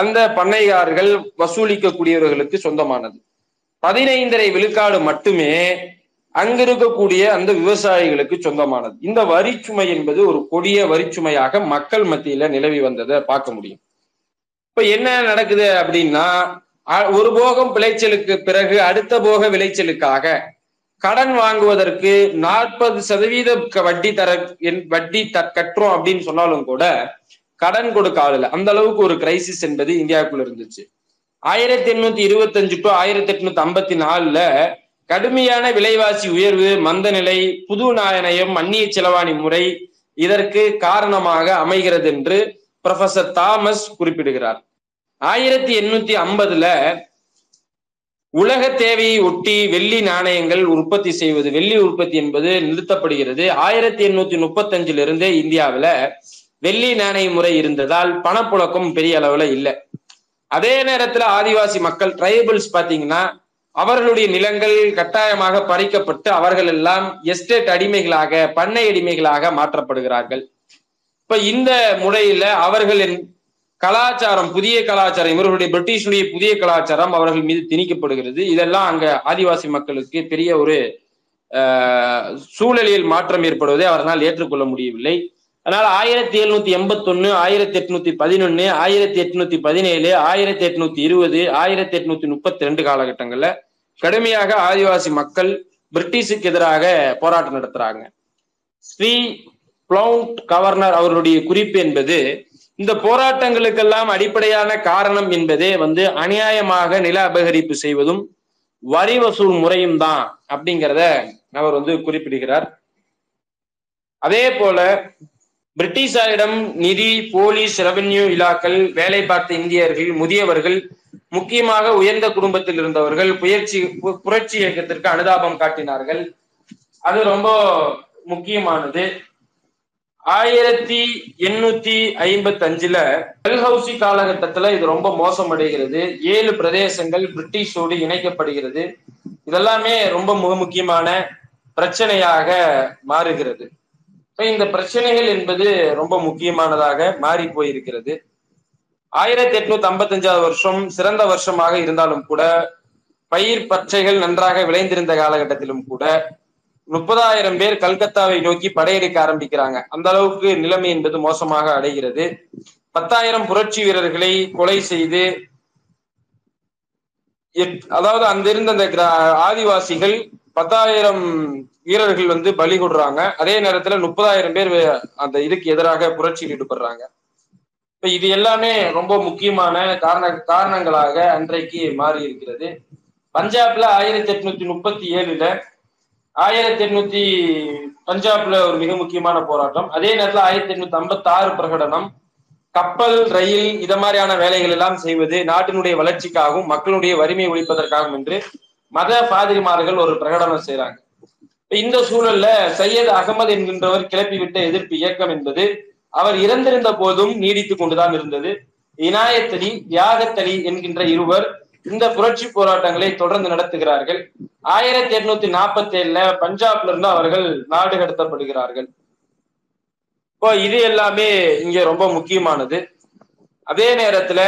[0.00, 1.10] அந்த பண்ணையார்கள்
[1.42, 3.18] வசூலிக்கக்கூடியவர்களுக்கு சொந்தமானது.
[3.82, 5.52] பதினைந்தரை விழுக்காடு மட்டுமே
[6.34, 8.94] அங்கிருக்கக்கூடிய அந்த விவசாயிகளுக்கு சொந்தமானது.
[9.08, 13.80] இந்த வரிச்சுமை என்பது ஒரு கொடிய வரிச்சுமையாக மக்கள் மத்தியில நிலவி வந்ததை பார்க்க முடியும்.
[14.70, 16.26] இப்ப என்ன நடக்குது அப்படின்னா
[17.18, 20.34] ஒரு போகம் விளைச்சலுக்கு பிறகு அடுத்த போக விளைச்சலுக்காக
[21.02, 22.12] கடன் வாங்குவதற்கு
[22.44, 23.50] நாற்பது சதவீத
[23.86, 24.30] வட்டி தர
[24.94, 26.84] வட்டி த கட்டுறோம் அப்படின்னு சொன்னாலும் கூட
[27.62, 30.82] கடன் கொடுக்க ஆளுல அந்த அளவுக்கு ஒரு கிரைசிஸ் என்பது இந்தியாவுக்குள்ள இருந்துச்சு.
[31.42, 34.38] ஆயிரத்தி எண்ணூத்தி இருபத்தி அஞ்சு டு ஆயிரத்தி எட்நூத்தி ஐம்பத்தி நாலுல
[35.10, 39.62] கடுமையான விலைவாசி உயர்வு மந்தநிலை புது நாணயம் அந்நிய செலவாணி முறை
[40.14, 42.38] இதற்கு காரணமாக அமைகிறது என்று
[42.84, 44.60] ப்ரொஃபசர் தாமஸ் குறிப்பிடுகிறார்.
[45.20, 46.66] ஆயிரத்தி எண்ணூத்தி ஐம்பதுல
[48.30, 53.46] உலக தேவையை ஒட்டி வெள்ளி நாணயங்கள் உற்பத்தி செய்வது வெள்ளி உற்பத்தி என்பது நிறுத்தப்படுகிறது.
[53.50, 55.86] ஆயிரத்தி எண்ணூத்தி முப்பத்தி அஞ்சுல இருந்தே இந்தியாவில
[56.58, 59.74] வெள்ளி நாணய முறை இருந்ததால் பணப்புழக்கம் பெரிய அளவுல இல்லை.
[60.56, 63.22] அதே நேரத்துல ஆதிவாசி மக்கள் ட்ரைபல்ஸ் பாத்தீங்கன்னா
[63.76, 70.42] அவர்களுடைய நிலங்கள் கட்டாயமாக பறிக்கப்பட்டு அவர்கள் எல்லாம் எஸ்டேட் அடிமைகளாக பண்ணை அடிமைகளாக மாற்றப்படுகிறார்கள்.
[71.24, 71.70] இப்ப இந்த
[72.04, 73.16] முறையில அவர்களின்
[73.84, 78.40] கலாச்சாரம் புதிய கலாச்சாரம் இவர்களுடைய பிரிட்டிஷுடைய புதிய கலாச்சாரம் அவர்கள் மீது திணிக்கப்படுகிறது.
[78.54, 80.76] இதெல்லாம் அங்க ஆதிவாசி மக்களுக்கு பெரிய ஒரு
[82.56, 85.14] சூழலியல் மாற்றம் ஏற்படுவதை அவர்களால் ஏற்றுக்கொள்ள முடியவில்லை.
[85.66, 91.94] அதனால ஆயிரத்தி எழுநூத்தி எண்பத்தி ஒன்னு ஆயிரத்தி எட்நூத்தி பதினொன்னு ஆயிரத்தி எட்நூத்தி பதினேழு ஆயிரத்தி எட்நூத்தி இருபது ஆயிரத்தி
[91.98, 93.48] எட்நூத்தி முப்பத்தி ரெண்டு காலகட்டங்கள்ல
[94.00, 95.50] கடுமையாக ஆதிவாசி மக்கள்
[95.92, 96.84] பிரிட்டிஷுக்கு எதிராக
[97.22, 98.02] போராட்டம் நடத்துறாங்க.
[98.90, 99.12] ஸ்ரீ
[99.90, 102.18] பிளவுண்ட் கவர்னர் அவருடைய குறிப்பு என்பது
[102.78, 108.22] இந்த போராட்டங்களுக்கெல்லாம் அடிப்படையான காரணம் என்பதே வந்து அநியாயமாக நில அபகரிப்பு செய்வதும்
[108.82, 111.02] வரி வசூல் முறையும் தான் அப்படிங்கிறத
[111.60, 112.66] அவர் வந்து குறிப்பிடுகிறார்.
[114.22, 114.78] அதே போல
[115.78, 120.78] பிரிட்டிஷாரிடம் நிதி போலீஸ் ரெவென்யூ இலாக்கள் வேலை பார்த்த இந்தியர்கள் முதியவர்கள்
[121.28, 123.80] முக்கியமாக உயர்ந்த குடும்பத்தில் இருந்தவர்கள் புயற்சி
[124.22, 126.34] புரட்சி இயக்கத்திற்கு அனுதாபம் காட்டினார்கள்.
[126.98, 127.48] அது ரொம்ப
[128.24, 129.04] முக்கியமானது.
[130.18, 130.98] ஆயிரத்தி
[131.38, 131.96] எண்ணூத்தி
[132.26, 132.98] ஐம்பத்தி அஞ்சுல
[133.48, 136.00] டெல்ஹவுசி காலகட்டத்துல இது ரொம்ப மோசமடைகிறது.
[136.34, 138.84] ஏழு பிரதேசங்கள் பிரிட்டிஷோடு இணைக்கப்படுகிறது.
[139.50, 141.08] இதெல்லாமே ரொம்ப மிக முக்கியமான
[141.80, 142.50] பிரச்சனையாக
[143.02, 143.66] மாறுகிறது.
[144.52, 145.66] இந்த பிரச்சனைகள் என்பது
[146.00, 148.12] ரொம்ப முக்கியமானதாக மாறி போயிருக்கிறது.
[149.12, 152.42] ஆயிரத்தி எட்நூத்தி ஐம்பத்தி அஞ்சாவது வருஷம் சிறந்த வருஷமாக இருந்தாலும் கூட
[153.32, 156.04] பயிர் பச்சைகள் நன்றாக விளைந்திருந்த காலகட்டத்திலும் கூட
[156.88, 159.78] முப்பதாயிரம் பேர் கல்கத்தாவை நோக்கி படையெடுக்க ஆரம்பிக்கிறாங்க.
[159.94, 162.24] அந்த அளவுக்கு நிலைமை என்பது மோசமாக அடைகிறது.
[162.96, 165.22] பத்தாயிரம் புரட்சி வீரர்களை கொலை செய்து
[167.98, 168.84] அதாவது அந்த இருந்த அந்த
[169.48, 170.16] ஆதிவாசிகள்
[170.58, 171.24] பத்தாயிரம்
[171.88, 173.20] வீரர்கள் வந்து பலி கொடுறாங்க.
[173.42, 174.70] அதே நேரத்துல முப்பதாயிரம் பேர்
[175.24, 177.02] அந்த இதுக்கு எதிராக புரட்சியில் ஈடுபடுறாங்க.
[177.94, 182.68] இப்ப இது எல்லாமே ரொம்ப முக்கியமான காரண காரணங்களாக அன்றைக்கு மாறி இருக்கிறது.
[183.34, 185.44] பஞ்சாப்ல ஆயிரத்தி எட்நூத்தி முப்பத்தி ஏழுல
[186.36, 187.22] ஆயிரத்தி எட்நூத்தி
[188.08, 189.90] பஞ்சாப்ல ஒரு மிக முக்கியமான போராட்டம்.
[189.96, 192.08] அதே நேரத்துல ஆயிரத்தி எட்நூத்தி ஐம்பத்தி ஆறு பிரகடனம்.
[192.74, 198.36] கப்பல் ரயில் இத மாதிரியான வேலைகள் எல்லாம் செய்வது நாட்டினுடைய வளர்ச்சிக்காகவும் மக்களுடைய வறுமையை ஒழிப்பதற்காகவும் என்று
[198.92, 200.98] மத பாதிரிமார்கள் ஒரு பிரகடனம் செய்யறாங்க
[201.70, 202.46] இந்த சூழல்ல
[202.78, 205.64] சையத் அகமது என்கின்றவர் கிளப்பிவிட்ட எதிர்ப்பு இயக்கம் என்பது
[206.08, 208.50] அவர் இறந்திருந்த போதும் நீடித்துக் கொண்டுதான் இருந்தது.
[208.98, 211.46] இனாயத்தலி தியாகத்தலி என்கின்ற இருவர்
[211.82, 214.30] இந்த புரட்சி போராட்டங்களை தொடர்ந்து நடத்துகிறார்கள்.
[214.60, 218.88] ஆயிரத்தி எட்நூத்தி நாற்பத்தி ஏழுல பஞ்சாப்ல இருந்து அவர்கள் நாடு கடத்தப்படுகிறார்கள்.
[220.34, 222.90] இப்போ இது எல்லாமே இங்க ரொம்ப முக்கியமானது.
[223.62, 224.40] அதே நேரத்துல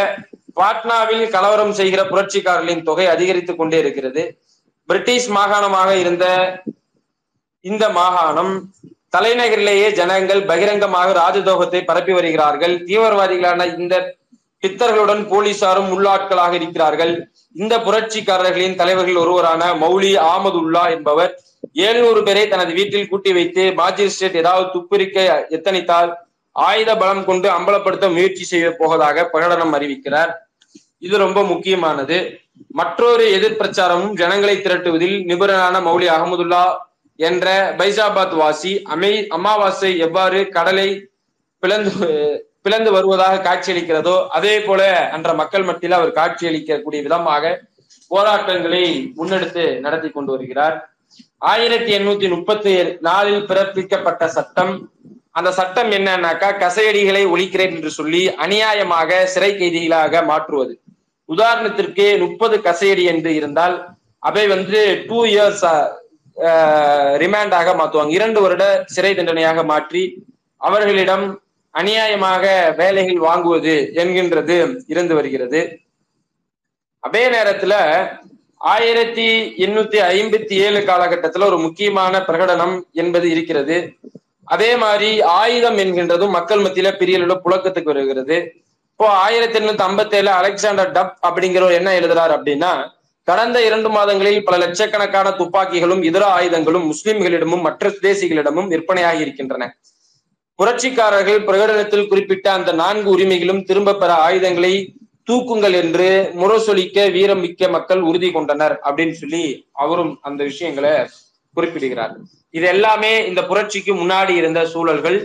[0.60, 4.38] பாட்னாவில் கலவரம் செய்கிற புரட்சிக்காரர்களின் தொகை அதிகரித்துக் கொண்டே இருக்கிறது.
[4.86, 6.26] பிரிட்டிஷ் மாகாணமாக இருந்த
[7.70, 8.54] இந்த மாகாணம்
[9.14, 12.74] தலைநகரிலேயே ஜனங்கள் பகிரங்கமாக ராஜதோகத்தை பரப்பி வருகிறார்கள்.
[12.88, 13.94] தீவிரவாதிகளான இந்த
[14.62, 17.12] பித்தர்களுடன் போலீசாரும் உள்ளாட்களாக இருக்கிறார்கள்.
[17.62, 21.32] இந்த புரட்சிக்காரர்களின் தலைவர்கள் ஒருவரான மௌலி ஆமதுல்லா என்பவர்
[21.86, 25.18] எழுநூறு பேரை தனது வீட்டில் கூட்டி வைத்து மாஜிஸ்ட்ரேட் ஏதாவது துப்புரிக்க
[25.56, 26.10] எத்தனித்தால்
[26.56, 30.32] ஆயுத பலம் கொண்டு அம்பலப்படுத்த முயற்சி செய்ய போவதாக பிரகடனம் அறிவிக்கிறார்.
[31.06, 32.16] இது ரொம்ப முக்கியமானது.
[32.80, 36.64] மற்றொரு எதிர் பிரச்சாரமும் ஜனங்களை திரட்டுவதில் நிபுணரான மௌலி அகமதுல்லா
[37.18, 37.46] என்ற
[37.78, 40.88] பைசாபாத் வாசி அமை அமாவாசை எவ்வாறு கடலை
[41.62, 41.92] பிளந்து
[42.64, 44.82] பிளந்து வருவதாக காட்சியளிக்கிறதோ அதே போல
[45.14, 47.52] அன்ற மக்கள் மத்தியில் அவர் காட்சியளிக்கக்கூடிய விதமாக
[48.10, 48.84] போராட்டங்களை
[49.18, 50.76] முன்னெடுத்து நடத்தி கொண்டு வருகிறார்.
[51.52, 52.72] ஆயிரத்தி எண்ணூத்தி முப்பத்தி
[53.08, 54.74] நாலில் பிறப்பிக்கப்பட்ட சட்டம்.
[55.38, 60.74] அந்த சட்டம் என்னன்னாக்கா கசையடிகளை ஒழிக்கிறேன் என்று சொல்லி அநியாயமாக சிறை கைதிகளாக மாற்றுவது.
[61.28, 63.76] உதாரணத்திற்கு முப்பது கசையடி என்று இருந்தால்
[64.28, 65.64] அவை வந்து டூ இயர்ஸ்
[67.22, 70.02] ரிமாண்டாக மாற்றுவாங்க இரண்டு வருட சிறை தண்டனையாக மாற்றி
[70.60, 71.24] அவர்களிடம்
[71.74, 72.44] அநியாயமாக
[72.80, 74.56] வேலைகள் வாங்குவது என்கின்றது
[74.92, 75.60] இருந்து வருகிறது.
[77.04, 77.74] அதே நேரத்துல
[78.72, 79.28] ஆயிரத்தி
[79.64, 83.76] எண்ணூத்தி ஐம்பத்தி ஏழு காலகட்டத்துல ஒரு முக்கியமான பிரகடனம் என்பது இருக்கிறது.
[84.54, 88.36] அதே மாதிரி ஆயுதம் என்கின்றதும் மக்கள் மத்தியில பெரிய புழக்கத்துக்கு வருகிறது.
[88.92, 92.72] இப்போ ஆயிரத்தி எண்ணூத்தி ஐம்பத்தி ஏழு அலெக்சாண்டர் டப் அப்படிங்கிறவர் என்ன எழுதுறாரு அப்படின்னா
[93.28, 99.66] கடந்த இரண்டு மாதங்களில் பல லட்சக்கணக்கான துப்பாக்கிகளும் இதர ஆயுதங்களும் முஸ்லிம்களிடமும் மற்ற சுதேசிகளிடமும் விற்பனையாகி இருக்கின்றன
[100.58, 104.72] புரட்சிக்காரர்கள் பிரகடனத்தில் குறிப்பிட்ட அந்த நான்கு உரிமைகளும் திரும்ப பெற ஆயுதங்களை
[105.28, 106.08] தூக்குங்கள் என்று
[106.40, 109.42] முரசொலிக்க வீரமிக்க மக்கள் உறுதி கொண்டனர் அப்படின்னு சொல்லி
[109.82, 110.94] அவரும் அந்த விஷயங்களை
[111.56, 112.14] குறிப்பிடுகிறார்.
[112.50, 115.18] இது எல்லாமே இந்த புரட்சிக்கு முன்னாடி இருந்த சூழல்கள்.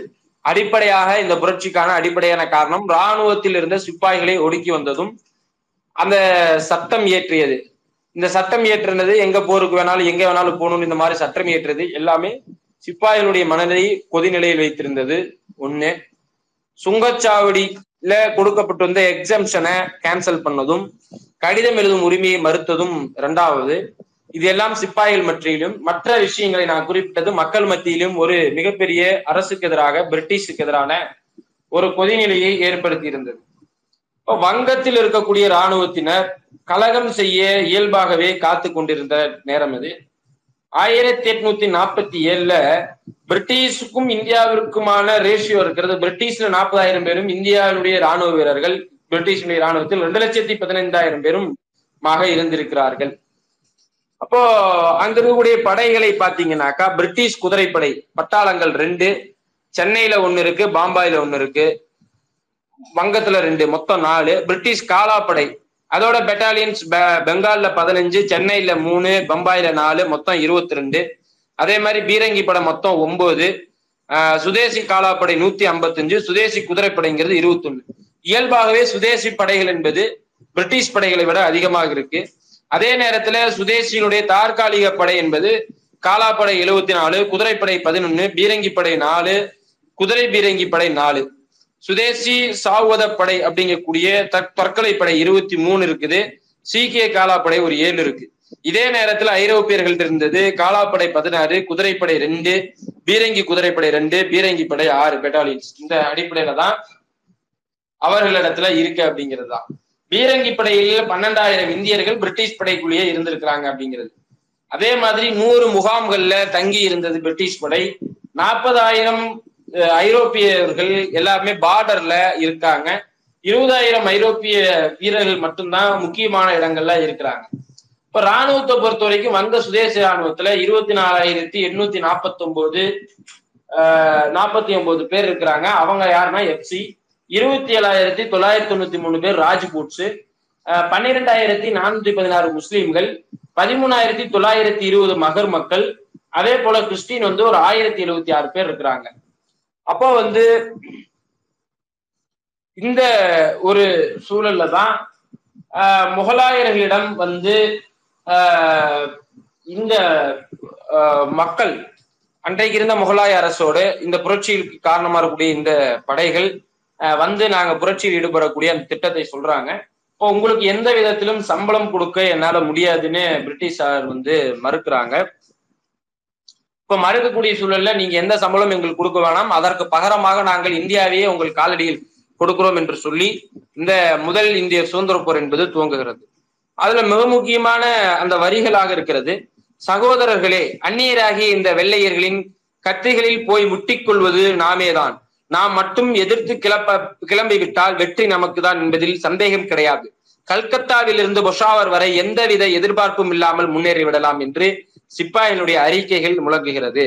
[0.44, 5.10] அடிப்படையாக இந்த புரட்சிக்கான அடிப்படையான காரணம் இராணுவத்தில் இருந்த சிப்பாய்களை ஒடுக்கி வந்ததும்
[5.96, 6.16] அந்த
[6.68, 7.56] சத்தம் இயற்றியது
[8.16, 12.42] இந்த சட்டம் இயற்றினது எங்க போருக்கு வேணாலும் எங்க வேணாலும் போகணும்னு இந்த மாதிரி சட்டம் ஏற்றது எல்லாமே
[12.84, 15.16] சிப்பாய்களுடைய மனதை கொதிநிலையில் வைத்திருந்தது.
[15.58, 15.90] ஒண்ணு.
[16.84, 20.84] சுங்கச்சாவடியில கொடுக்கப்பட்டு வந்த எக்ஸம்ஷனை கேன்சல் பண்ணதும்
[21.36, 22.96] கடிதம் எழுதும் உரிமையை மறுத்ததும்.
[23.14, 23.96] இரண்டாவது
[24.32, 30.64] இது எல்லாம் சிப்பாய்கள் மத்தியிலும் மற்ற விஷயங்களை நான் குறிப்பிட்டது மக்கள் மத்தியிலும் ஒரு மிகப்பெரிய அரசுக்கு எதிராக பிரிட்டிஷுக்கு
[30.64, 30.92] எதிரான
[31.72, 33.38] ஒரு கொதிநிலையை ஏற்படுத்தி இருந்தது
[34.44, 36.26] வங்கத்தில் இருக்கக்கூடிய இராணுவத்தினர்
[36.64, 39.90] கலகம் செய்ய இயல்பாகவே காத்து கொண்டிருந்த நேரம் இது.
[40.72, 42.54] ஆயிரத்தி எட்நூத்தி நாற்பத்தி ஏழுல
[43.30, 45.94] பிரிட்டிஷுக்கும் இந்தியாவிற்குமான ரேஷியோ இருக்கிறது.
[45.94, 48.76] பிரிட்டிஷ்ல நாற்பதாயிரம் பேரும் இந்தியாவுடைய ராணுவ வீரர்கள்
[49.10, 51.48] பிரிட்டிஷுடைய ராணுவத்தில் ரெண்டு லட்சத்தி பதினைந்தாயிரம் பேரும்
[51.98, 53.18] மாக இருந்திருக்கிறார்கள்.
[54.16, 54.40] அப்போ
[55.02, 59.36] அங்க இருக்கக்கூடிய படைகளை பாத்தீங்கன்னாக்கா பிரிட்டிஷ் குதிரைப்படை பட்டாளங்கள் ரெண்டு.
[59.70, 61.87] சென்னையில ஒன்னு இருக்கு பாம்பாயில ஒன்னு இருக்கு.
[62.96, 64.34] வங்கத்துல ரெண்டு மொத்தம் நாலு.
[64.48, 65.46] பிரிட்டிஷ் காலாப்படை.
[65.90, 66.82] அதோட பெட்டாலியன்ஸ்
[67.26, 71.00] பெங்கால்ல பதினஞ்சு சென்னையில மூணு பம்பாயில நாலு மொத்தம் இருபத்தி ரெண்டு
[71.54, 73.46] அதே மாதிரி பீரங்கி படை மொத்தம் ஒன்பது
[74.44, 77.82] சுதேசி காலாப்படை நூத்தி ஐம்பத்தஞ்சு சுதேசி குதிரைப்படைங்கிறது இருபத்தொன்னு.
[78.20, 80.02] இயல்பாகவே சுதேசி படைகள் என்பது
[80.52, 82.20] பிரிட்டிஷ் படைகளை விட அதிகமாக இருக்கு.
[82.68, 85.50] அதே நேரத்துல சுதேசியினுடைய தற்காலிக படை என்பது
[86.06, 89.34] காலாப்படை எழுபத்தி நாலு குதிரைப்படை பதினொன்னு பீரங்கி படை நாலு
[89.94, 91.22] குதிரை பீரங்கி படை நாலு.
[91.86, 96.20] சுதேசி சாவத படை அப்படிங்கக்கூடிய தற்கொலை படை இருபத்தி மூணு இருக்குது.
[96.60, 98.26] சீக்கிய காலாப்படை ஒரு ஏழு இருக்கு.
[98.70, 100.40] இதே நேரத்துல ஐரோப்பியர்கள் இருந்தது.
[100.60, 102.52] காலாப்படை பதினாறு குதிரைப்படை ரெண்டு
[103.08, 106.76] பீரங்கி குதிரைப்படை ரெண்டு பீரங்கி படை ஆறு பெட்டாலியன்ஸ் இந்த அடிப்படையில தான்
[108.02, 109.66] அவர்களிடத்துல இருக்கு அப்படிங்கிறது தான்.
[110.12, 114.10] பீரங்கி படையில் பன்னெண்டாயிரம் இந்தியர்கள் பிரிட்டிஷ் படைக்குள்ளேயே இருந்திருக்கிறாங்க அப்படிங்கிறது.
[114.66, 117.82] அதே மாதிரி நூறு முகாம்கள்ல தங்கி இருந்தது பிரிட்டிஷ் படை.
[118.40, 119.24] நாற்பதாயிரம்
[120.04, 122.88] ஐரோப்பியர்கள் எல்லாருமே பார்டர்ல இருக்காங்க.
[123.44, 124.58] இருபதாயிரம் ஐரோப்பிய
[125.00, 127.44] வீரர்கள் மட்டும்தான் முக்கியமான இடங்கள்ல இருக்கிறாங்க.
[128.06, 132.82] இப்ப ராணுவத்தை பொறுத்த வரைக்கும் வந்த சுதேச ராணுவத்துல இருபத்தி நாலாயிரத்தி எண்ணூத்தி நாற்பத்தி ஒன்பது
[134.36, 135.66] நாற்பத்தி ஒன்பது பேர் இருக்கிறாங்க.
[135.82, 136.80] அவங்க யாருன்னா எஃப்சி
[137.26, 140.06] இருபத்தி ஏழாயிரத்தி தொள்ளாயிரத்தி தொண்ணூத்தி மூணு பேர் ராஜ்பூட்ஸ்.
[140.92, 143.08] பன்னிரெண்டாயிரத்தி நானூத்தி பதினாறு முஸ்லீம்கள்.
[143.60, 145.86] பதிமூணாயிரத்தி தொள்ளாயிரத்தி இருபது மகர் மக்கள்.
[146.28, 149.06] அதே போல கிறிஸ்டின் வந்து ஒரு ஆயிரத்தி எழுபத்தி ஆறு பேர் இருக்கிறாங்க.
[149.92, 150.44] அப்போ வந்து
[152.78, 153.02] இந்த
[153.68, 153.84] ஒரு
[154.26, 154.92] சூழல்ல தான்
[156.18, 157.54] முகலாயர்களிடம் வந்து
[159.76, 159.94] இந்த
[161.40, 161.72] மக்கள்
[162.44, 165.72] அன்றைக்கு இருந்த முகலாய அரசோடு இந்த புரட்சிக்கு காரணமா இருக்கக்கூடிய இந்த
[166.08, 166.48] படைகள்
[167.22, 169.70] வந்து நாங்க புரட்சியில் ஈடுபடக்கூடிய அந்த திட்டத்தை சொல்றாங்க.
[170.12, 175.14] இப்போ உங்களுக்கு எந்த விதத்திலும் சம்பளம் கொடுக்க என்னால முடியாதுன்னு பிரிட்டிஷார் வந்து மறுக்கிறாங்க.
[176.90, 181.98] இப்ப மறுக்கக்கூடிய சூழல்ல நீங்க எந்த சம்பளம் எங்களுக்கு கொடுக்க வேணாம் அதற்கு பகரமாக நாங்கள் இந்தியாவையே உங்கள் காலடியில்
[182.40, 183.28] கொடுக்கிறோம் என்று சொல்லி
[183.78, 183.92] இந்த
[184.26, 186.22] முதல் இந்திய சுதந்திர போர் என்பது துவங்குகிறது.
[186.78, 187.84] அதுல மிக முக்கியமான
[188.22, 189.34] அந்த வரிகளாக இருக்கிறது.
[189.82, 192.40] சகோதரர்களே அந்நியராகிய இந்த வெள்ளையர்களின்
[192.84, 195.14] கத்திகளில் போய் முட்டிக்கொள்வது நாமேதான்.
[195.50, 196.98] நாம் மட்டும் எதிர்த்து கிளப்ப
[197.32, 200.06] கிளம்பிவிட்டால் வெற்றி நமக்கு தான் என்பதில் சந்தேகம் கிடையாது.
[200.48, 204.66] கல்கத்தாவில் இருந்து பொஷாவர் வரை எந்தவித எதிர்பார்ப்பும் இல்லாமல் முன்னேறி விடலாம் என்று
[205.16, 207.04] சிப்பாயினுடைய அறிக்கைகள் முழங்குகிறது.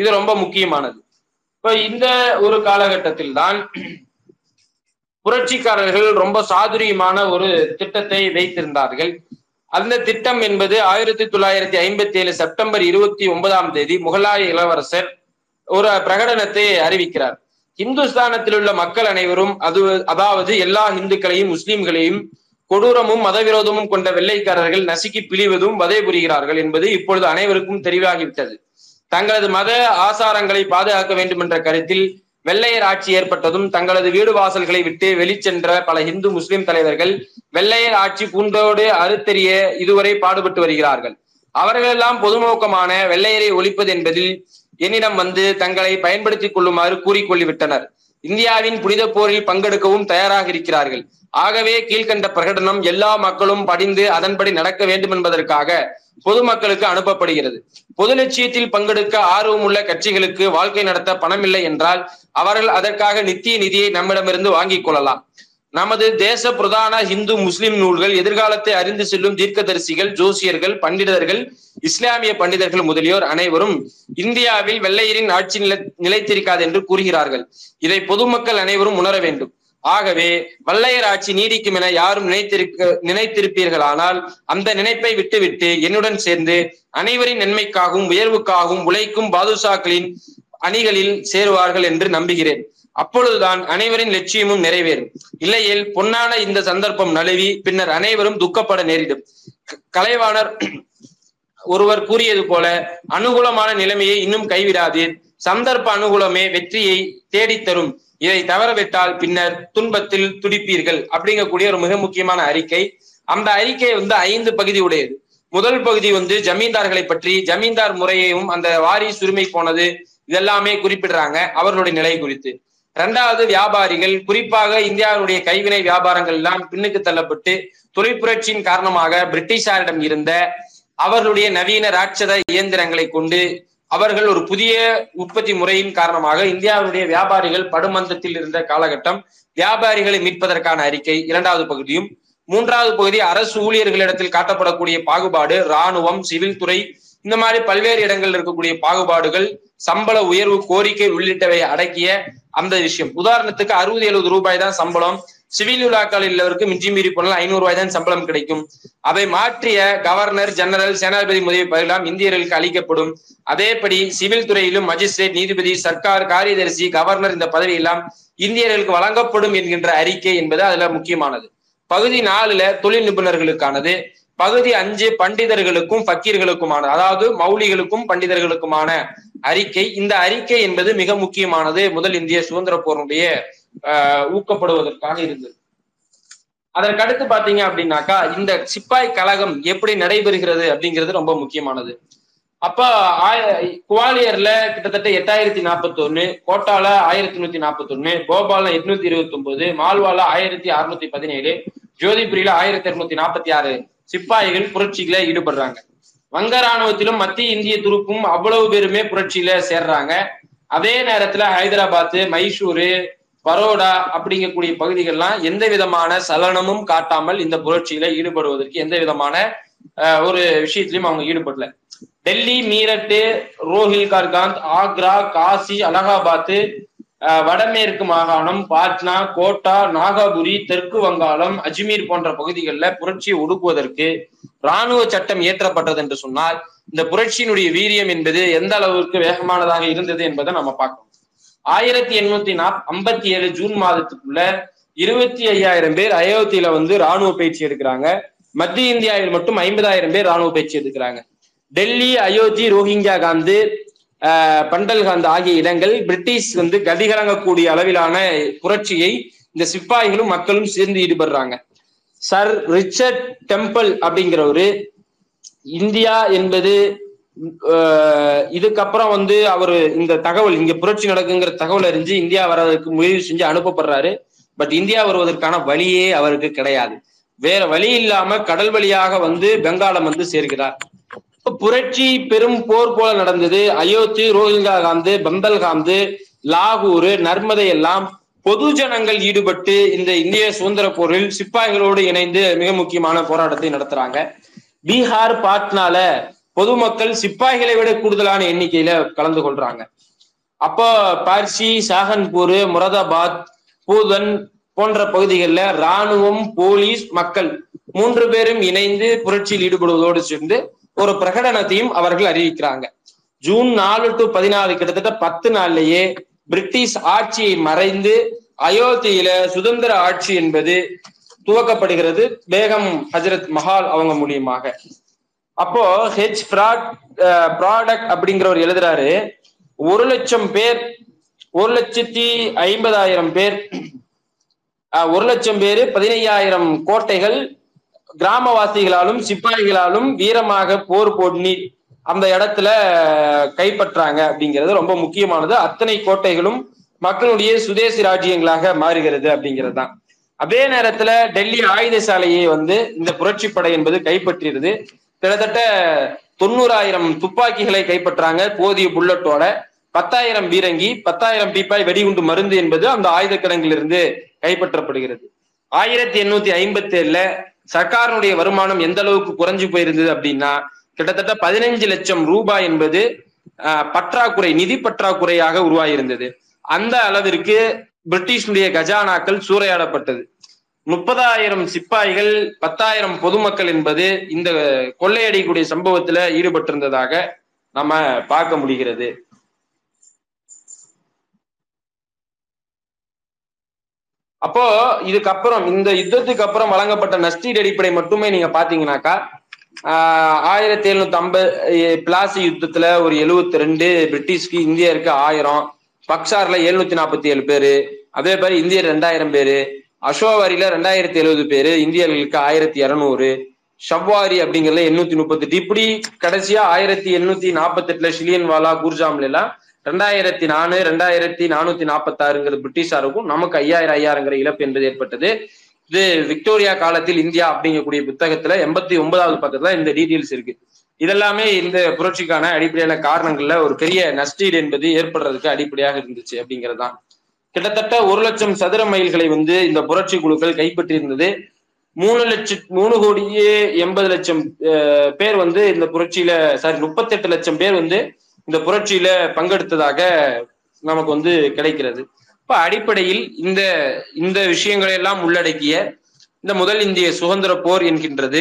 [0.00, 0.98] இது ரொம்ப முக்கியமானது.
[1.56, 2.06] இப்போ இந்த
[2.46, 3.58] ஒரு காலகட்டத்தில் தான்
[5.26, 7.48] புரட்சிக்காரர்கள் ரொம்ப சாதுரியமான ஒரு
[7.80, 9.12] திட்டத்தை வைத்திருந்தார்கள்.
[9.72, 15.08] அந்த திட்டம் என்பது ஆயிரத்தி தொள்ளாயிரத்தி ஐம்பத்தி ஏழு செப்டம்பர் இருபத்தி ஒன்பதாம் தேதி முகலாய இளவரசர்
[15.68, 17.36] ஒரு பிரகடனத்தை அறிவிக்கிறார்.
[17.78, 19.80] இந்துஸ்தானத்தில் உள்ள மக்கள் அனைவரும் அது
[20.12, 22.20] அதாவது எல்லா இந்துக்களையும் முஸ்லிம்களையும்
[22.72, 28.54] கொடூரமும் மதவிரோதமும் கொண்ட வெள்ளைக்காரர்கள் நசுக்கி பிழிவதும் வதை புரிகிறார்கள் என்பது இப்பொழுது அனைவருக்கும் தெரிவாகிவிட்டது.
[29.08, 29.70] தங்களது மத
[30.08, 32.04] ஆசாரங்களை பாதுகாக்க வேண்டும் என்ற கருத்தில்
[32.48, 37.12] வெள்ளையர் ஆட்சி ஏற்பட்டதும் தங்களது வீடு வாசல்களை விட்டு வெளிச்சென்ற பல இந்து முஸ்லிம் தலைவர்கள்
[37.50, 41.14] வெள்ளையர் ஆட்சி பூண்டோடு அறுத்தெறிய இதுவரை பாடுபட்டு வருகிறார்கள்.
[41.54, 44.32] அவர்களெல்லாம் பொதுநோக்கமான வெள்ளையரை ஒழிப்பது என்பதில்
[44.76, 47.84] என்னிடம் வந்து தங்களை பயன்படுத்திக் கொள்ளுமாறு கூறிக்கொள்ளிவிட்டனர்.
[48.20, 51.04] இந்தியாவின் புனித போரில் பங்கெடுக்கவும் தயாராக இருக்கிறார்கள்.
[51.32, 57.56] ஆகவே கீழ்கண்ட பிரகடனம் எல்லா மக்களும் படிந்து அதன்படி நடக்க வேண்டும் என்பதற்காக பொதுமக்களுக்கு அனுப்பப்படுகிறது.
[57.94, 62.00] பொது லட்சியத்தில் பங்கெடுக்க ஆர்வம் உள்ள கட்சிகளுக்கு வாழ்க்கை நடத்த பணமில்லை என்றால்
[62.32, 65.22] அவர்கள் அதற்காக நித்திய நிதியை நம்மிடமிருந்து வாங்கிக் கொள்ளலாம்.
[65.74, 71.40] நமது தேச பிரதான இந்து முஸ்லிம் நூல்கள் எதிர்காலத்தை அறிந்து செல்லும் தீர்க்கதரிசிகள் ஜோசியர்கள் பண்டிதர்கள்
[71.80, 73.74] இஸ்லாமிய பண்டிதர்கள் முதலியோர் அனைவரும்
[74.14, 77.44] இந்தியாவில் வெள்ளையரின் ஆட்சி நிலை நிலைத்திருக்காது என்று கூறுகிறார்கள்.
[77.78, 79.52] இதை பொதுமக்கள் அனைவரும் உணர வேண்டும்.
[79.90, 80.28] ஆகவே
[80.68, 84.18] வல்லையர் ஆட்சி நீடிக்கும் என யாரும் நினைத்திருக்க நினைத்திருப்பீர்களானால்
[84.52, 86.56] அந்த நினைப்பை விட்டுவிட்டு என்னுடன் சேர்ந்து
[87.00, 90.08] அனைவரின் நன்மைக்காகவும் உயர்வுக்காகவும் உழைக்கும் பாதுஷாக்களின்
[90.66, 92.62] அணிகளில் சேருவார்கள் என்று நம்புகிறேன்.
[93.02, 95.10] அப்பொழுதுதான் அனைவரின் லட்சியமும் நிறைவேறும்.
[95.38, 99.22] இல்லையேல் பொன்னான இந்த சந்தர்ப்பம் நழுவி பின்னர் அனைவரும் துக்கப்பட நேரிடும்.
[99.96, 100.50] கலைவாணர்
[101.64, 102.66] ஒருவர் கூறியது போல
[103.16, 105.12] அனுகூலமான நிலைமையை இன்னும் கைவிடாதீர்.
[105.46, 106.98] சந்தர்ப்ப அனுகூலமே வெற்றியை
[107.34, 107.90] தேடித்தரும்
[108.24, 112.82] இதை தவறவிட்டால் பின்னர் துன்பத்தில் துடிப்பீர்கள் அப்படிங்கக்கூடிய ஒரு மிக முக்கியமான அறிக்கை.
[113.28, 115.14] அந்த அறிக்கை வந்து ஐந்து பகுதி உடையது.
[115.52, 119.86] முதல் பகுதி வந்து ஜமீன்தார்களை பற்றி ஜமீன்தார் முறையையும் அந்த வாரி சுருமை போனது
[120.30, 122.50] இதெல்லாமே குறிப்பிடுறாங்க அவர்களுடைய நிலை குறித்து.
[122.96, 127.52] இரண்டாவது வியாபாரிகள் குறிப்பாக இந்தியாவுடைய கைவினை வியாபாரங்கள் எல்லாம் பின்னுக்கு தள்ளப்பட்டு
[127.96, 130.32] தொழிற்புரட்சியின் காரணமாக பிரிட்டிஷாரிடம் இருந்த
[131.04, 133.40] அவர்களுடைய நவீன ராட்சத இயந்திரங்களை கொண்டு
[133.94, 134.72] அவர்கள் ஒரு புதிய
[135.22, 139.18] உற்பத்தி முறையின் காரணமாக இந்தியாவினுடைய வியாபாரிகள் படுமந்தத்தில் இருந்த காலகட்டம்
[139.56, 142.08] வியாபாரிகளை மீட்பதற்கான அறிக்கை இரண்டாவது பகுதியும்.
[142.48, 146.78] மூன்றாவது பகுதி அரசு ஊழியர்களிடத்தில் காட்டப்படக்கூடிய பாகுபாடு இராணுவம் சிவில் துறை
[147.24, 149.46] இந்த மாதிரி பல்வேறு இடங்களில் இருக்கக்கூடிய பாகுபாடுகள்
[149.88, 152.08] சம்பள உயர்வு கோரிக்கை உள்ளிட்டவை அடக்கிய
[152.60, 153.12] அந்த விஷயம்.
[153.22, 155.18] உதாரணத்துக்கு அறுபது எழுபது ரூபாய் தான் சம்பளம்.
[155.56, 158.62] சிவில் உலாக்கள் உள்ளவருக்கு மிஞ்சி மீறி போனால் ஐநூறு ரூபாய் தான் சம்பளம் கிடைக்கும்.
[159.10, 163.10] அவை மாற்றிய கவர்னர் ஜெனரல் சேனாதிபதி முதலிய பதவியெல்லாம் இந்தியர்களுக்கு அளிக்கப்படும்.
[163.52, 168.02] அதேபடி சிவில் துறையிலும் மஜிஸ்ட்ரேட் நீதிபதி சர்க்கார் காரியதரிசி கவர்னர் இந்த பதவியெல்லாம்
[168.46, 171.46] இந்தியர்களுக்கு வழங்கப்படும் என்கின்ற அறிக்கை என்பது அதுல முக்கியமானது.
[171.90, 173.94] பகுதி நாலுல தொழில் நிபுணர்களுக்கானது.
[174.42, 178.90] பகுதி அஞ்சு பண்டிதர்களுக்கும் பக்கீர்களுக்குமான அதாவது மௌலிகளுக்கும் பண்டிதர்களுக்குமான
[179.50, 179.84] அறிக்கை.
[180.00, 181.82] இந்த அறிக்கை என்பது மிக முக்கியமானது.
[181.96, 183.24] முதல் இந்திய சுதந்திர போருடைய
[184.36, 185.56] ஊக்கப்படுவதற்காக இருந்தது.
[186.74, 191.92] அதற்கடுத்து பாத்தீங்க அப்படின்னாக்கா இந்த சிப்பாய் கழகம் எப்படி நடைபெறுகிறது அப்படிங்கிறது ரொம்ப முக்கியமானது.
[192.58, 192.80] அப்ப
[193.90, 200.20] குவாலியர்ல கிட்டத்தட்ட எட்டாயிரத்தி நாற்பத்தி ஒண்ணு கோட்டால ஆயிரத்தி நூத்தி நாற்பத்தி ஒண்ணு போபால்ல எட்நூத்தி இருபத்தி ஒன்பது மால்வால
[200.34, 201.52] ஆயிரத்தி அறுநூத்தி பதினேழு
[202.02, 203.72] ஜோதிபுரியில ஆயிரத்தி இருநூத்தி நாற்பத்தி ஆறு
[204.12, 205.78] சிப்பாய்கள் புரட்சிகளை ஈடுபடுறாங்க.
[206.28, 210.12] வங்க ராணுவத்திலும் மத்திய இந்திய துருப்பும் அவ்வளவு பேருமே புரட்சியில சேர்றாங்க.
[210.76, 212.88] அதே நேரத்துல ஹைதராபாத் மைசூரு
[213.46, 219.34] பரோடா அப்படிங்கக்கூடிய பகுதிகள்லாம் எந்த விதமான சலனமும் காட்டாமல் இந்த புரட்சியில ஈடுபடுவதற்கு எந்த விதமான
[220.26, 221.66] ஒரு விஷயத்திலையும் அவங்க ஈடுபடல.
[222.26, 223.20] டெல்லி மீரட்டு
[223.72, 226.56] ரோஹில் கார்காந்த் ஆக்ரா காசி அலகாபாத்
[227.48, 234.08] வடமேற்கு மாகாணம் பாட்னா கோட்டா நாகாபுரி தெற்கு வங்காளம் அஜ்மீர் போன்ற பகுதிகளில் புரட்சியை ஒடுக்குவதற்கு
[234.66, 236.58] இராணுவ சட்டம் இயற்றப்பட்டது என்று சொன்னால்
[236.92, 241.08] இந்த புரட்சியினுடைய வீரியம் என்பது எந்த அளவுக்கு வேகமானதாக இருந்தது என்பதை நம்ம பார்க்கணும்.
[241.64, 244.40] ஆயிரத்தி எண்ணூத்தி நாப் ஐம்பத்தி ஏழு ஜூன் மாதத்துக்குள்ள
[245.04, 248.06] இருபத்தி ஐயாயிரம் பேர் அயோத்தியில வந்து ராணுவ பயிற்சி எடுக்கிறாங்க.
[248.60, 251.20] மத்திய இந்தியாவில் மட்டும் ஐம்பதாயிரம் பேர் ராணுவ பயிற்சி எடுக்கிறாங்க.
[251.72, 253.56] டெல்லி அயோத்தி ரோஹிங்கியா காந்து
[254.72, 258.16] பண்டல்காந்த் ஆகிய இடங்கள் பிரிட்டிஷ் வந்து கதிகலங்கக்கூடிய அளவிலான
[258.62, 259.12] புரட்சியை
[259.54, 261.54] இந்த சிப்பாய்களும் மக்களும் சேர்ந்து ஈடுபடுறாங்க.
[262.22, 263.22] சர் ரிச்சர்ட்
[263.52, 264.66] டெம்பிள் அப்படிங்கிறவரு
[265.80, 266.74] இந்தியா என்பது
[268.56, 274.10] இதுக்கப்புறம் வந்து அவர் இந்த தகவல் இங்க புரட்சி நடக்குங்கிற தகவல் அறிஞ்சு இந்தியா வர்றதுக்கு முயற்சி செஞ்சு அனுப்பப்படுறாரு.
[274.58, 276.94] பட் இந்தியா வருவதற்கான வழியே அவருக்கு கிடையாது.
[277.40, 280.76] வேற வழி இல்லாம கடல் வழியாக வந்து பெங்காலம் வந்து சேர்கிறார்.
[281.62, 283.60] புரட்சி பெரும் போர் போல நடந்தது.
[283.82, 285.96] அயோத்தி ரோஹிங்கா காந்து பந்தல்காந்து
[286.52, 288.04] லாகூர் நர்மதை எல்லாம்
[288.46, 294.18] பொது ஜனங்கள் ஈடுபட்டு இந்த இந்திய சுதந்திர போரில் சிப்பாய்களோடு இணைந்து மிக முக்கியமான போராட்டத்தை நடத்துறாங்க.
[294.88, 295.96] பீகார் பாட்னால
[296.52, 299.82] பொதுமக்கள் சிப்பாய்களை விட கூடுதலான எண்ணிக்கையில கலந்து கொள்றாங்க.
[300.56, 300.88] அப்போ
[301.26, 303.38] பார்சி சாகன்பூர் முரதாபாத்
[303.88, 304.30] பூதன்
[304.78, 307.50] போன்ற பகுதிகளில் ராணுவம் போலீஸ் மக்கள்
[307.92, 310.58] மூன்று பேரும் இணைந்து புரட்சியில் ஈடுபடுவதோடு சேர்ந்து
[310.94, 312.84] ஒரு பிரகடனத்தையும் அவர்கள் அறிவிக்கிறாங்க.
[313.38, 316.02] ஜூன் நாலு டு பதினாலு கிட்டத்தட்ட பத்து நாள்லயே
[316.48, 318.14] பிரிட்டிஷ் ஆட்சியை மறைந்து
[318.68, 321.00] அயோத்தியில சுதந்திர ஆட்சி என்பது
[321.46, 322.24] துவக்கப்படுகிறது.
[322.50, 324.74] பேகம் ஹஜரத் மஹால் அவங்க மூலியமாக.
[325.54, 325.82] அப்போ
[326.16, 326.84] ஹெச் ஃப்ராட்
[327.60, 329.10] ப்ராடக்ட் அப்படிங்கிறவர் எழுதுறாரு.
[329.76, 330.80] ஒரு லட்சம் பேர்
[331.60, 332.28] ஒரு லட்சத்தி
[332.68, 333.56] ஐம்பதாயிரம் பேர்
[335.16, 337.36] ஒரு லட்சம் பேர் பதினையாயிரம் கோட்டைகள்
[338.22, 341.54] கிராமவாசிகளாலும் சிப்பாய்களாலும் வீரமாக போர் போட்டி
[342.12, 342.68] அந்த இடத்துல
[343.58, 345.54] கைப்பற்றாங்க அப்படிங்கிறது ரொம்ப முக்கியமானது.
[345.66, 346.58] அத்தனை கோட்டைகளும்
[347.06, 349.92] மக்களுடைய சுதேசி ராஜ்யங்களாக மாறுகிறது அப்படிங்கிறது தான்.
[350.36, 354.72] அதே நேரத்துல டெல்லி ஆயுத சாலையை வந்து இந்த புரட்சி படை என்பது கைப்பற்றியது.
[355.22, 355.60] கிட்டத்தட்ட
[356.42, 359.42] தொண்ணூறாயிரம் துப்பாக்கிகளை கைப்பற்றாங்க போதிய புல்லட்டோட.
[359.96, 364.00] பத்தாயிரம் பீரங்கி பத்தாயிரம் பீப்பாய் வெடிகுண்டு மருந்து என்பது அந்த ஆயுத கிடங்கிலிருந்து
[364.44, 365.24] கைப்பற்றப்படுகிறது.
[365.80, 367.18] ஆயிரத்தி எண்ணூத்தி ஐம்பத்தி ஏழுல
[367.74, 370.52] சர்க்காரனுடைய வருமானம் எந்த அளவுக்கு குறைஞ்சு போயிருந்தது அப்படின்னா
[370.98, 373.02] கிட்டத்தட்ட பதினைஞ்சு லட்சம் ரூபாய் என்பது
[373.94, 376.26] பற்றாக்குறை நிதி பற்றாக்குறையாக உருவாகியிருந்தது
[376.76, 377.56] அந்த அளவிற்கு
[378.10, 380.22] பிரிட்டிஷனுடைய கஜானாக்கள் சூறையாடப்பட்டது.
[380.90, 382.30] முப்பதாயிரம் சிப்பாய்கள்
[382.62, 384.50] பத்தாயிரம் பொதுமக்கள் என்பது இந்த
[385.02, 387.20] கொள்ளையடிக்கூடிய சம்பவத்துல ஈடுபட்டிருந்ததாக
[387.76, 388.00] நம்ம
[388.32, 389.08] பார்க்க முடிகிறது.
[394.46, 394.64] அப்போ
[395.10, 399.14] இதுக்கப்புறம் இந்த யுத்தத்துக்கு அப்புறம் வழங்கப்பட்ட நஷ்டீடு அடிப்படை மட்டுமே நீங்க பாத்தீங்கன்னாக்கா
[400.54, 401.46] ஆயிரத்தி எழுநூத்தி ஐம்பது
[402.06, 405.62] பிளாசி யுத்தத்துல ஒரு எழுவத்தி ரெண்டு பிரிட்டிஷ்க்கு இந்தியருக்கு ஆயிரம்.
[406.12, 407.72] பக்சார்ல எழுநூத்தி நாற்பத்தி ஏழு பேரு.
[408.20, 409.56] அதே மாதிரி இந்தியர் ரெண்டாயிரம் பேரு.
[410.02, 413.26] அசோவாரியில ரெண்டாயிரத்தி எழுபது பேரு இந்தியர்களுக்கு ஆயிரத்தி இருநூறு
[413.82, 415.52] ஷவ்வாரி அப்படிங்கறதுல எண்ணூத்தி முப்பத்தெட்டு.
[415.52, 422.22] இப்படி கடைசியா ஆயிரத்தி எண்ணூத்தி நாற்பத்தி எட்டுல ஷிலியன் வாலா குர்ஜாம்ல எல்லாம் ரெண்டாயிரத்தி நாலு ரெண்டாயிரத்தி நானூத்தி நாற்பத்தி
[422.22, 425.30] ஆறுங்கிறது பிரிட்டிஷாருக்கும் நமக்கு ஐயாயிரம் ஐயாயிரங்கிற இழப்பு என்பது ஏற்பட்டது.
[425.86, 430.58] இது விக்டோரியா காலத்தில் இந்தியா அப்படிங்கக்கூடிய புத்தகத்துல எண்பத்தி ஒன்பதாவது பக்கத்துல இந்த டீட்டெயில்ஸ் இருக்கு.
[430.98, 436.94] இதெல்லாமே இந்த புரட்சிக்கான அடிப்படையான காரணங்கள்ல ஒரு பெரிய நஷ்டீடு என்பது ஏற்படுறதுக்கு அடிப்படையாக இருந்துச்சு அப்படிங்கறதுதான்.
[437.54, 441.28] கிட்டத்தட்ட ஒரு லட்சம் சதுர மைல்களை வந்து இந்த புரட்சி குழுக்கள் கைப்பற்றியிருந்தது.
[441.96, 443.50] மூணு லட்சம் மூணு கோடியே
[443.84, 444.40] எண்பது லட்சம்
[445.20, 447.98] பேர் வந்து இந்த புரட்சியில சாரி முப்பத்தெட்டு லட்சம் பேர் வந்து
[448.48, 450.00] இந்த புரட்சியில பங்கெடுத்ததாக
[450.88, 452.00] நமக்கு வந்து கிடைக்கிறது.
[452.42, 453.60] இப்ப அடிப்படையில் இந்த
[454.22, 455.74] இந்த விஷயங்களை எல்லாம் உள்ளடக்கிய
[456.44, 458.40] இந்த முதல் இந்திய சுதந்திர போர் என்கின்றது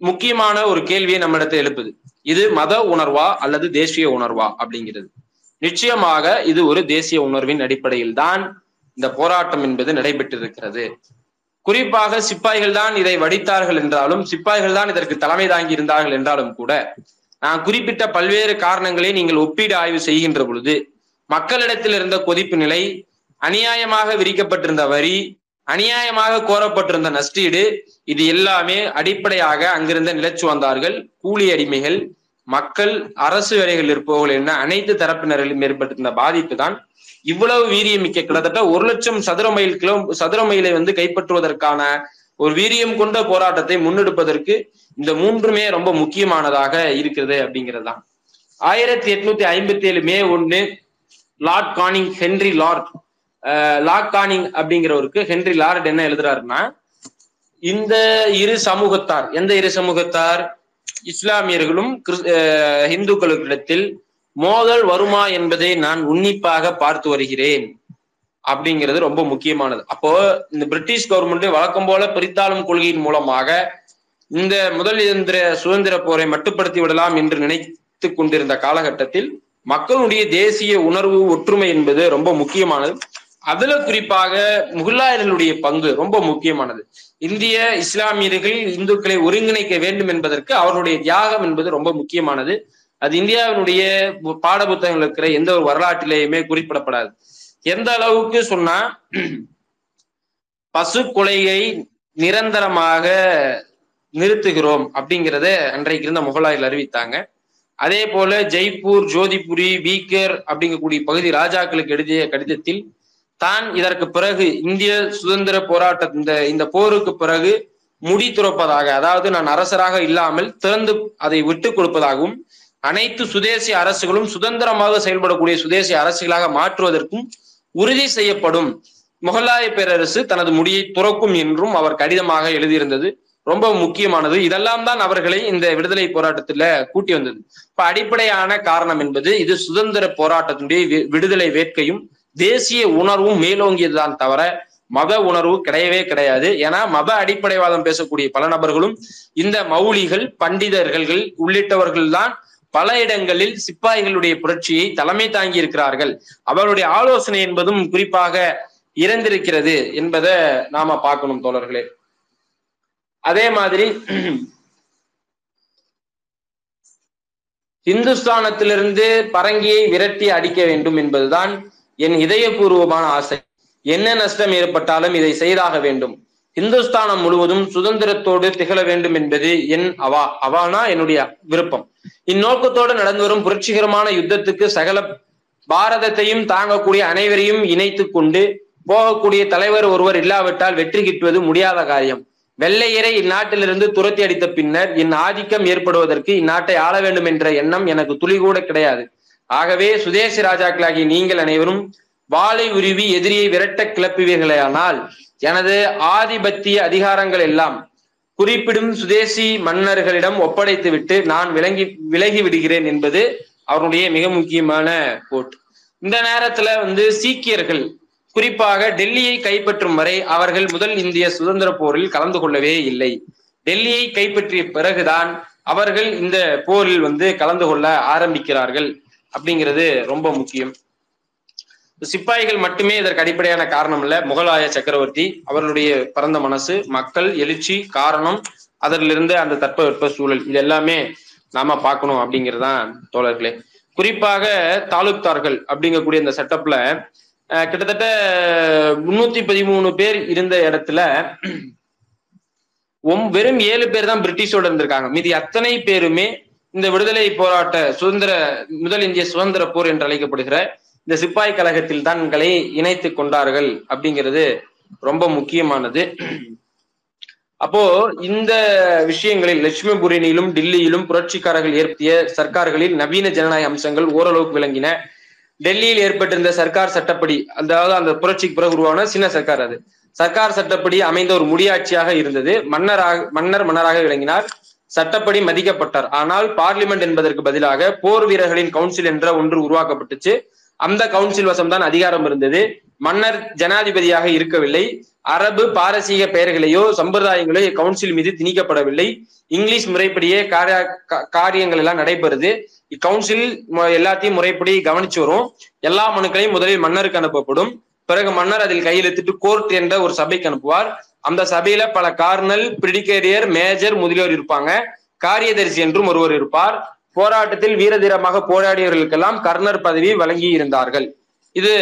[0.00, 1.90] முக்கியமான ஒரு கேள்வியை நம்மிடத்தில் எழுப்புது.
[2.32, 5.08] இது மத உணர்வா அல்லது தேசிய உணர்வா அப்படிங்கிறது.
[5.62, 8.42] நிச்சயமாக இது ஒரு தேசிய உணர்வின் அடிப்படையில் தான்
[8.98, 10.84] இந்த போராட்டம் என்பது நடைபெற்றிருக்கிறது.
[11.66, 16.72] குறிப்பாக சிப்பாய்கள் தான் இதை வடித்தார்கள் என்றாலும் சிப்பாய்கள் தான் இதற்கு தலைமை தாங்கி இருந்தார்கள் என்றாலும் கூட
[17.42, 20.74] நான் குறிப்பிட்ட பல்வேறு காரணங்களை நீங்கள் ஒப்பீடு ஆய்வு செய்கின்ற பொழுது
[21.30, 22.80] மக்களிடத்தில் இருந்த கொதிப்பு நிலை
[23.42, 25.16] அநியாயமாக விரிக்கப்பட்டிருந்த வரி
[25.66, 27.62] அநியாயமாக கோரப்பட்டிருந்த நஷ்டீடு
[28.04, 31.98] இது எல்லாமே அடிப்படையாக அங்கிருந்த நிலச்சு வந்தார்கள் கூலி அடிமைகள்
[32.50, 32.92] மக்கள்
[33.26, 36.76] அரசு வேலைகள் இருப்பவர்கள் என அனைத்து தரப்பினரிலும் ஏற்பட்டிருந்த பாதிப்பு தான்
[37.24, 41.80] இவ்வளவு வீரியம் மிக்க கிட்டத்தட்ட ஒரு லட்சம் சதுர மைல் கிலோ சதுர மைலை வந்து கைப்பற்றுவதற்கான
[42.40, 44.54] ஒரு வீரியம் கொண்ட போராட்டத்தை முன்னெடுப்பதற்கு
[44.98, 48.00] இந்த மூன்றுமே ரொம்ப முக்கியமானதாக இருக்கிறது அப்படிங்கிறது தான்
[48.60, 50.60] ஆயிரத்தி எட்நூத்தி ஐம்பத்தி ஏழு மே ஒன்று
[51.40, 52.88] Lord Canning Henry Lord
[53.82, 56.60] Lord Canning அப்படிங்கிறவருக்கு Henry Lord என்ன எழுதுறாருன்னா
[57.62, 57.94] இந்த
[58.34, 60.42] இரு சமூகத்தார் எந்த இரு சமூகத்தார்?
[61.12, 61.92] இஸ்லாமியர்களும்
[62.96, 63.84] இந்துக்களுக்கிடத்தில்
[64.36, 67.66] மோதல் வருமா என்பதை நான் உன்னிப்பாக பார்த்து வருகிறேன்.
[68.44, 69.82] அப்படிங்கிறது ரொம்ப முக்கியமானது.
[69.94, 70.12] அப்போ
[70.50, 73.48] இந்த பிரிட்டிஷ் கவர்மெண்ட் வழக்கம் போல பிரித்தாளும் கொள்கையின் மூலமாக
[74.30, 79.28] இந்த முதல் இயந்திர சுதந்திர போரை மட்டுப்படுத்தி விடலாம் என்று நினைத்து கொண்டிருந்த காலகட்டத்தில்
[79.72, 82.94] மக்களுடைய தேசிய உணர்வு ஒற்றுமை என்பது ரொம்ப முக்கியமானது.
[83.44, 84.34] அதுல குறிப்பாக
[84.78, 86.82] முகலாயர்களுடைய பங்கு ரொம்ப முக்கியமானது.
[87.28, 92.54] இந்திய இஸ்லாமியர்கள் இந்துக்களை ஒருங்கிணைக்க வேண்டும் என்பதற்கு அவருடைய தியாகம் என்பது ரொம்ப முக்கியமானது.
[92.98, 93.82] அது இந்தியாவினுடைய
[94.44, 97.10] பாட புத்தகங்கள் இருக்கிற எந்த ஒரு வரலாற்றிலேயுமே குறிப்பிடப்படாது.
[97.62, 98.76] எந்த அளவுக்கு சொன்னா
[100.74, 101.60] பசு கொலையை
[102.16, 103.06] நிரந்தரமாக
[104.14, 107.16] நிறுத்துகிறோம் அப்படிங்கிறத அன்றைக்கு இருந்த முகலாயர்கள் அறிவித்தாங்க.
[107.74, 112.80] அதே போல ஜெய்ப்பூர் ஜோதிபுரி பீக்கர் அப்படிங்கக்கூடிய பகுதி ராஜாக்களுக்கு எழுதிய கடிதத்தில்
[113.40, 117.52] தான் இதற்கு பிறகு இந்திய சுதந்திர போராட்ட இந்த இந்த போருக்கு பிறகு
[118.02, 122.36] முடி துறப்பதாக அதாவது நான் அரசராக இல்லாமல் திறந்து அதை விட்டு கொடுப்பதாகவும்
[122.82, 127.24] அனைத்து சுதேசி அரசுகளும் சுதந்திரமாக செயல்படக்கூடிய சுதேசி அரசுகளாக மாற்றுவதற்கும்
[127.74, 128.70] உறுதி செய்யப்படும்
[129.22, 133.08] முகலாய பேரரசு தனது முடியை துறக்கும் என்றும் அவர் கடிதமாக எழுதியிருந்தது.
[133.46, 134.36] ரொம்ப முக்கியமானது.
[134.42, 137.38] இதெல்லாம் தான் அவர்களை இந்த விடுதலை போராட்டத்துல கூட்டி வந்தது.
[137.70, 142.00] இப்ப அடிப்படையான காரணம் என்பது இது சுதந்திர போராட்டத்தினுடைய விடுதலை வேட்கையும்
[142.36, 144.40] தேசிய உணர்வும் மேலோங்கியதுதான் தவிர
[144.88, 146.48] மத உணர்வு கிடையவே கிடையாது.
[146.66, 148.94] ஏன்னா மத அடிப்படைவாதம் பேசக்கூடிய பல நபர்களும்
[149.34, 152.32] இந்த மௌலிகள் பண்டிதர்கள் உள்ளிட்டவர்கள் தான்
[152.74, 156.12] பல இடங்களில் சிப்பாய்களுடைய புரட்சியை தலைமை தாங்கி இருக்கிறார்கள்
[156.44, 158.34] அவருடைய ஆலோசனை என்பதும் குறிப்பாக
[158.96, 160.34] இறந்திருக்கிறது என்பதை
[160.68, 161.82] நாம பார்க்கணும் தோழர்களே.
[163.24, 163.86] அதே மாதிரி
[167.86, 171.52] இந்துஸ்தானத்திலிருந்து பரங்கியை விரட்டி அடிக்க வேண்டும் என்பதுதான்
[172.04, 173.36] என் இதயபூர்வமான ஆசை.
[173.84, 176.14] என்ன நஷ்டம் ஏற்பட்டாலும் இதை செய்தாக வேண்டும்.
[176.56, 181.20] இந்துஸ்தானம் முழுவதும் சுதந்திரத்தோடு திகழ வேண்டும் என்பது என் அவா அவானா என்னுடைய
[181.52, 181.84] விருப்பம்.
[182.32, 185.00] இந்நோக்கத்தோடு நடந்து வரும் புரட்சிகரமான யுத்தத்துக்கு சகல
[185.68, 188.42] பாரதத்தையும் தாங்கக்கூடிய அனைவரையும் இணைத்து கொண்டு
[188.90, 192.22] போகக்கூடிய தலைவர் ஒருவர் இல்லாவிட்டால் வெற்றி கிட்டுவது முடியாத காரியம்.
[192.58, 198.36] வெள்ளையரை இந்நாட்டிலிருந்து துரத்தி அடித்த பின்னர் என் ஆதிக்கம் ஏற்படுவதற்கு இந்நாட்டை ஆள வேண்டும் என்ற எண்ணம் எனக்கு துளி
[198.38, 199.02] கூட கிடையாது.
[199.58, 201.82] ஆகவே சுதேசி ராஜாக்களாகிய நீங்கள் அனைவரும்
[202.30, 204.98] வாளை உருவி எதிரியை விரட்ட கிளப்புவீர்களேயானால்
[205.48, 205.76] எனது
[206.18, 207.76] ஆதிபத்திய அதிகாரங்கள் எல்லாம்
[208.38, 213.22] குறிப்பிடும் சுதேசி மன்னர்களிடம் ஒப்படைத்துவிட்டு நான் விளங்கி விலகி விடுகிறேன் என்பது
[213.64, 214.88] அவருடைய மிக முக்கியமான
[215.30, 215.52] கோட்.
[216.02, 217.82] இந்த நேரத்துல வந்து சீக்கியர்கள்
[218.36, 223.12] குறிப்பாக டெல்லியை கைப்பற்றும் வரை அவர்கள் முதல் இந்திய சுதந்திர போரில் கலந்து கொள்ளவே இல்லை.
[223.66, 225.30] டெல்லியை கைப்பற்றிய பிறகுதான்
[225.72, 228.88] அவர்கள் இந்த போரில் வந்து கலந்து கொள்ள ஆரம்பிக்கிறார்கள்.
[229.34, 230.72] அப்படிங்கிறது ரொம்ப முக்கியம்.
[232.02, 234.16] சிப்பாய்கள் மட்டுமே இதற்கு அடிப்படையான காரணம் இல்ல.
[234.30, 238.38] முகலாய சக்கரவர்த்தி அவர்களுடைய பரந்த மனசு மக்கள் எழுச்சி காரணம்
[238.86, 240.98] அதிலிருந்து அந்த தட்பவெட்ப சூழல் இது எல்லாமே
[241.56, 243.52] நாம பார்க்கணும் அப்படிங்கிறதான் தோழர்களே.
[243.98, 244.44] குறிப்பாக
[244.94, 246.76] தாலுக்தார்கள் அப்படிங்கக்கூடிய இந்த செட்டப்ல
[247.70, 248.06] கிட்டத்தட்ட
[249.06, 251.00] முன்னூத்தி பதிமூணு பேர் இருந்த இடத்துல
[253.34, 255.08] வெறும் ஏழு பேர் தான் பிரிட்டிஷோட இருந்திருக்காங்க.
[255.14, 256.26] மீதி அத்தனை பேருமே
[256.74, 258.32] இந்த விடுதலை போராட்ட சுதந்திர
[258.82, 260.56] முதல் இந்திய சுதந்திர போர் என்று அழைக்கப்படுகிற
[261.06, 264.44] இந்த சிப்பாய் கழகத்தில் தான் தங்களை இணைத்து கொண்டார்கள் அப்படிங்கிறது
[265.08, 266.02] ரொம்ப முக்கியமானது.
[267.64, 267.82] அப்போ
[268.28, 268.52] இந்த
[269.10, 274.88] விஷயங்களில் லட்சுமிபுரியிலும் டில்லியிலும் புரட்சிக்காரர்கள் ஏற்படுத்திய சர்க்கார்களில் நவீன ஜனநாயக அம்சங்கள் ஓரளவுக்கு விளங்கின.
[275.60, 279.76] டெல்லியில் ஏற்பட்டிருந்த சர்க்கார் சட்டப்படி அதாவது அந்த புரட்சிக்கு பிறகு உருவான சின்ன சர்க்கார் அது.
[280.16, 282.52] சர்க்கார் சட்டப்படி அமைந்த ஒரு முடியாட்சியாக இருந்தது.
[282.74, 284.46] மன்னராக மன்னர் மன்னராக விளங்கினார்.
[284.96, 286.08] சட்டப்படி மதிக்கப்பட்டார்.
[286.20, 290.34] ஆனால் பார்லிமெண்ட் என்பதற்கு பதிலாக போர் வீரர்களின் கவுன்சில் என்ற ஒன்று உருவாக்கப்பட்டுச்சு.
[290.86, 292.60] அந்த கவுன்சில் வசம்தான் அதிகாரம் இருந்தது.
[293.06, 294.84] மன்னர் ஜனாதிபதியாக இருக்கவில்லை.
[295.34, 299.06] அரபு பாரசீக பெயர்களையோ சம்பிரதாயங்களோ கவுன்சில் மீது திணிக்கப்படவில்லை.
[299.56, 300.76] இங்கிலீஷ் முறைப்படியே காரிய
[301.36, 302.50] காரியங்கள் எல்லாம் நடைபெறுது.
[302.96, 303.44] இக்கவுன்சில்
[303.98, 305.46] எல்லாத்தையும் முறைப்படி கவனிச்சு வரும்
[305.88, 307.70] எல்லா மனுக்களையும் முதலில் மன்னருக்கு அனுப்பப்படும்.
[308.10, 310.88] பிறகு மன்னர் அதில் கையெழுத்திட்டு கோர்ட் என்ற ஒரு சபைக்கு அனுப்புவார்.
[311.20, 314.70] அந்த சபையில பல கார்னல் பிரிடிகேரியர் மேஜர் முதலியோர் இருப்பாங்க.
[315.24, 316.76] காரியதரிசி என்றும் ஒருவர் இருப்பார்.
[317.12, 321.06] போராட்டத்தில் வீரதீரமாக போராடியவர்களுக்கெல்லாம் கர்னர் பதவி வழங்கி இருந்தார்கள்
[321.52, 321.72] இது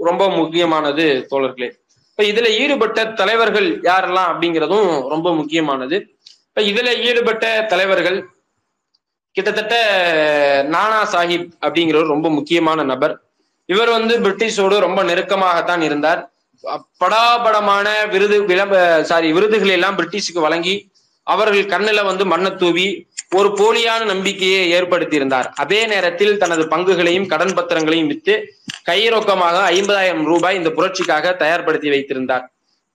[0.00, 1.68] ரொம்ப முக்கியமானது தோழர்களே.
[2.10, 5.96] இப்ப இதுல ஈடுபட்ட தலைவர்கள் யாரெல்லாம் அப்படிங்கிறதும் ரொம்ப முக்கியமானது.
[6.48, 8.18] இப்ப இதுல ஈடுபட்ட தலைவர்கள்
[9.36, 9.74] கிட்டத்தட்ட
[10.68, 13.14] நானா சாஹிப் அப்படிங்கிறவர் ரொம்ப முக்கியமான நபர்.
[13.66, 16.20] இவர் வந்து பிரிட்டிஷோடு ரொம்ப நெருக்கமாகத்தான் இருந்தார்.
[17.00, 18.74] படாபடமான விருது விளம்ப
[19.10, 20.74] சாரி விருதுகளை எல்லாம் பிரிட்டிஷுக்கு வழங்கி
[21.26, 22.86] அவர்கள் கண்ணில் வந்து மண்ணை தூவி
[23.38, 25.48] ஒரு போலியான நம்பிக்கையை ஏற்படுத்தியிருந்தார்.
[25.62, 28.34] அதே நேரத்தில் தனது பங்குகளையும் கடன் பத்திரங்களையும் விற்று
[28.88, 32.44] கைரொக்கமாக ஐம்பதாயிரம் ரூபாய் இந்த புரட்சிக்காக தயார்படுத்தி வைத்திருந்தார்.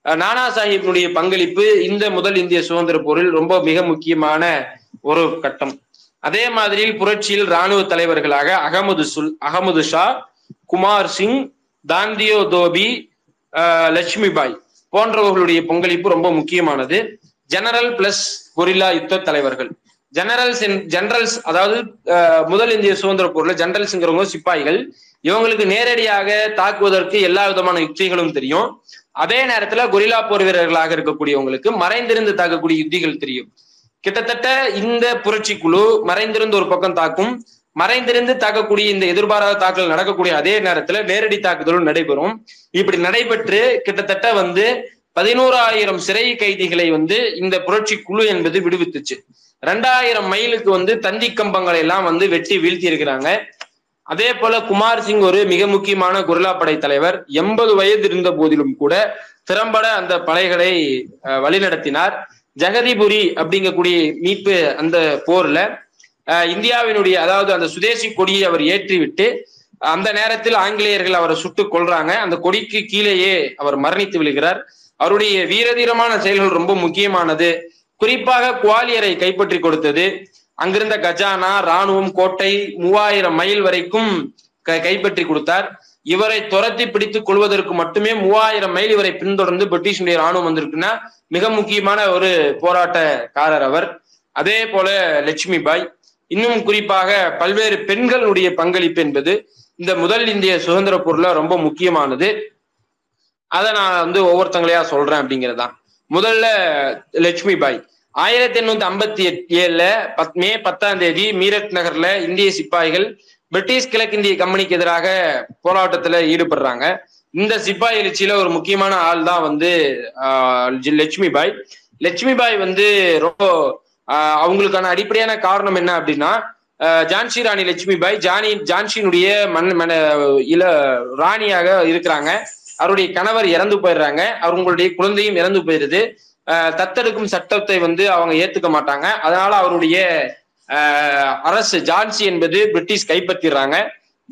[0.04, 4.42] நானா சாஹிப்னுடைய பங்களிப்பு இந்த முதல் இந்திய சுதந்திர போரில் ரொம்ப மிக முக்கியமான
[5.10, 5.74] ஒரு கட்டம்.
[6.20, 10.04] அதே மாதிரி புரட்சியில் ராணுவ தலைவர்களாக அகமது சுல் அகமது ஷா
[10.72, 11.38] குமார் சிங்
[11.92, 12.88] தாந்தியோ தோபி
[13.96, 14.54] லட்சுமிபாய்
[14.92, 16.98] போன்றவர்களுடைய பங்களிப்பு ரொம்ப முக்கியமானது.
[17.54, 18.24] ஜெனரல் பிளஸ்
[18.58, 19.70] கொரில்லா யுத்த தலைவர்கள்.
[20.16, 20.62] ஜெனரல்ஸ்
[20.94, 21.76] ஜெனரல்ஸ் அதாவது
[22.52, 24.78] முதல் இந்திய சுதந்திர போர்ல ஜெனரல்ஸ்ங்கிறவங்க சிப்பாய்கள்.
[25.28, 26.28] இவங்களுக்கு நேரடியாக
[26.60, 28.68] தாக்குவதற்கு எல்லா விதமான யுக்திகளும் தெரியும்.
[29.24, 33.48] அதே நேரத்துல கொரில்லா போர் வீரர்களாக இருக்கக்கூடியவங்களுக்கு மறைந்திருந்து தாக்கக்கூடிய யுத்திகள் தெரியும்.
[34.04, 34.48] கிட்டத்தட்ட
[34.82, 37.32] இந்த புரட்சி குழு மறைந்திருந்து ஒரு பக்கம் தாக்கும்
[37.80, 42.34] மறைந்திருந்து தாக்கக்கூடிய இந்த எதிர்பாராத தாக்குதல் நடக்கக்கூடிய அதே நேரத்துல நேரடி தாக்குதலும் நடைபெறும்.
[42.80, 44.66] இப்படி நடைபெற்று கிட்டத்தட்ட வந்து
[45.18, 49.16] பதினோராயிரம் சிறை கைதிகளை வந்து இந்த புரட்சி குழு என்பது விடுவித்துச்சு.
[49.68, 53.28] ரெண்டாயிரம் மைலுக்கு வந்து தந்தி கம்பங்களை எல்லாம் வந்து வெட்டி வீழ்த்தி இருக்கிறாங்க.
[54.12, 57.16] அதே போல குமார் சிங் ஒரு மிக முக்கியமான குரலா படை தலைவர்.
[57.42, 58.94] எண்பது வயது இருந்த போதிலும் கூட
[59.50, 60.72] திறம்பட அந்த படைகளை
[61.44, 62.14] வழிநடத்தினார்.
[62.62, 64.98] ஜெகதிபுரி அப்படிங்கக்கூடிய மீட்பு அந்த
[65.28, 65.60] போர்ல
[66.52, 69.26] இந்தியாவினுடைய அதாவது அந்த சுதேசி கொடியை அவர் ஏற்றிவிட்டு
[69.94, 74.60] அந்த நேரத்தில் ஆங்கிலேயர்கள் அவரை சுட்டு கொள்றாங்க அந்த கொடிக்கு கீழேயே அவர் மரணித்து விழுகிறார்.
[75.00, 77.48] அவருடைய வீரதீரமான செயல்கள் ரொம்ப முக்கியமானது.
[78.00, 80.04] குறிப்பாக குவாலியரை கைப்பற்றி கொடுத்தது.
[80.58, 82.52] அங்கிருந்த கஜானா ராணுவம் கோட்டை
[82.82, 84.10] மூவாயிரம் மைல் வரைக்கும்
[84.86, 85.66] கைப்பற்றி கொடுத்தார்.
[86.14, 90.92] இவரை துரத்தி பிடித்துக் கொள்வதற்கு மட்டுமே மூவாயிரம் மைல் இவரை பின்தொடர்ந்து பிரிட்டிஷுடைய ராணுவம் வந்திருக்குன்னா
[91.36, 92.30] மிக முக்கியமான ஒரு
[92.62, 93.88] போராட்டக்காரர் அவர்.
[94.32, 94.88] அதே போல
[95.26, 95.84] லட்சுமி பாய்
[96.30, 97.10] இன்னும் குறிப்பாக
[97.40, 99.32] பல்வேறு பெண்களுடைய பங்களிப்பு என்பது
[99.78, 102.28] இந்த முதல் இந்திய சுதந்திர பொருள ரொம்ப முக்கியமானது.
[103.50, 105.74] அதை நான் வந்து ஒவ்வொருத்தங்களையா சொல்றேன் அப்படிங்கிறதான்
[106.10, 106.46] முதல்ல
[107.24, 107.78] லட்சுமி பாய்
[108.14, 109.24] ஆயிரத்தி எண்ணூத்தி ஐம்பத்தி
[109.60, 109.84] ஏழுல
[110.16, 113.06] பத் மே பத்தாம் தேதி மீரட் நகர்ல இந்திய சிப்பாய்கள்
[113.52, 115.06] பிரிட்டிஷ் கிழக்கிந்திய கம்பெனிக்கு எதிராக
[115.68, 116.84] போராட்டத்துல ஈடுபடுறாங்க.
[117.30, 119.70] இந்த சிப்பாய் எழுச்சியில ஒரு முக்கியமான ஆள் தான் வந்து
[121.00, 121.52] லட்சுமி பாய்
[121.98, 122.86] லட்சுமி பாய் வந்து
[123.18, 123.44] ரொம்ப
[124.44, 126.32] அவங்களுக்கான அடிப்படையான காரணம் என்ன அப்படின்னா
[127.10, 129.92] ஜான்சி ராணி லட்சுமி பாய் ஜானி ஜான்சியினுடைய மண் மன
[130.54, 130.62] இள
[131.20, 132.30] ராணியாக இருக்கிறாங்க.
[132.80, 134.22] அவருடைய கணவர் இறந்து போயிடுறாங்க.
[134.46, 136.00] அவங்களுடைய குழந்தையும் இறந்து போயிருது.
[136.80, 139.06] தத்தெடுக்கும் சட்டத்தை வந்து அவங்க ஏத்துக்க மாட்டாங்க.
[139.26, 139.96] அதனால அவருடைய
[141.50, 143.76] அரசு ஜான்சி என்பது பிரிட்டிஷ் கைப்பற்றிடுறாங்க.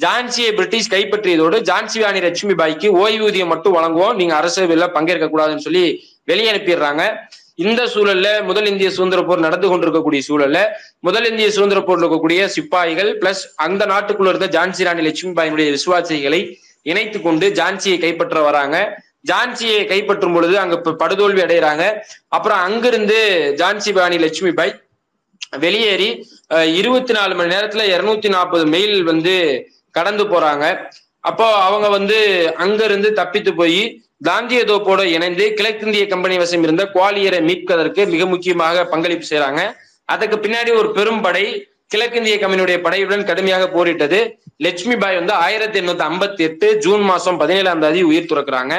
[0.04, 4.14] ஜான்சியை பிரிட்டிஷ் கைப்பற்றியதோடு ஜான்சி ராணி லட்சுமி பாய்க்கு ஓய்வூதியம் மட்டும் வழங்குவோம்.
[4.20, 5.84] நீங்க அரசு பங்கேற்க கூடாதுன்னு சொல்லி
[6.30, 7.04] வெளியே அனுப்பிடுறாங்க
[7.58, 10.58] இந்த சூழல்ல முதல் இந்திய சுதந்திர போர் நடந்து கொண்டிருக்கக்கூடிய சூழல்ல
[11.00, 16.40] முதல் இந்திய சுதந்திர போர்ல இருக்கக்கூடிய சிப்பாய்கள் பிளஸ் அந்த நாட்டுக்குள்ள இருந்த ஜான்சி ராணி லட்சுமிபாயினுடைய விசுவாசிகளை
[16.82, 18.76] இணைத்து கொண்டு ஜான்சியை கைப்பற்ற வராங்க.
[19.26, 21.84] ஜான்சியை கைப்பற்றும் பொழுது அங்க படுதோல்வி அடைகிறாங்க
[22.28, 23.18] அப்புறம் அங்கிருந்து
[23.60, 24.72] ஜான்சி ராணி லட்சுமி பாய்
[25.58, 26.08] வெளியேறி
[26.74, 29.34] இருபத்தி நாலு மணி நேரத்துல இருநூத்தி நாற்பது மைல் வந்து
[29.90, 30.64] கடந்து போறாங்க.
[31.20, 32.18] அப்போ அவங்க வந்து
[32.56, 33.82] அங்க இருந்து தப்பித்து போய்
[34.26, 39.60] தாந்திய தோப்போட இணைந்து கிழக்கிந்திய கம்பெனி வசம் இருந்த குவாலியரை மீட்பதற்கு மிக முக்கியமாக பங்களிப்பு செய்யறாங்க
[40.12, 41.44] அதுக்கு பின்னாடி ஒரு பெரும் படை
[41.92, 44.18] கிழக்கிந்திய கம்பெனியுடைய படையுடன் கடுமையாக போரிட்டது.
[44.64, 48.74] லட்சுமி பாய் வந்து ஆயிரத்தி எண்ணூத்தி ஐம்பத்தி எட்டு ஜூன் மாசம் பதினேழாம் தேதி உயிர் துறக்கிறாங்க.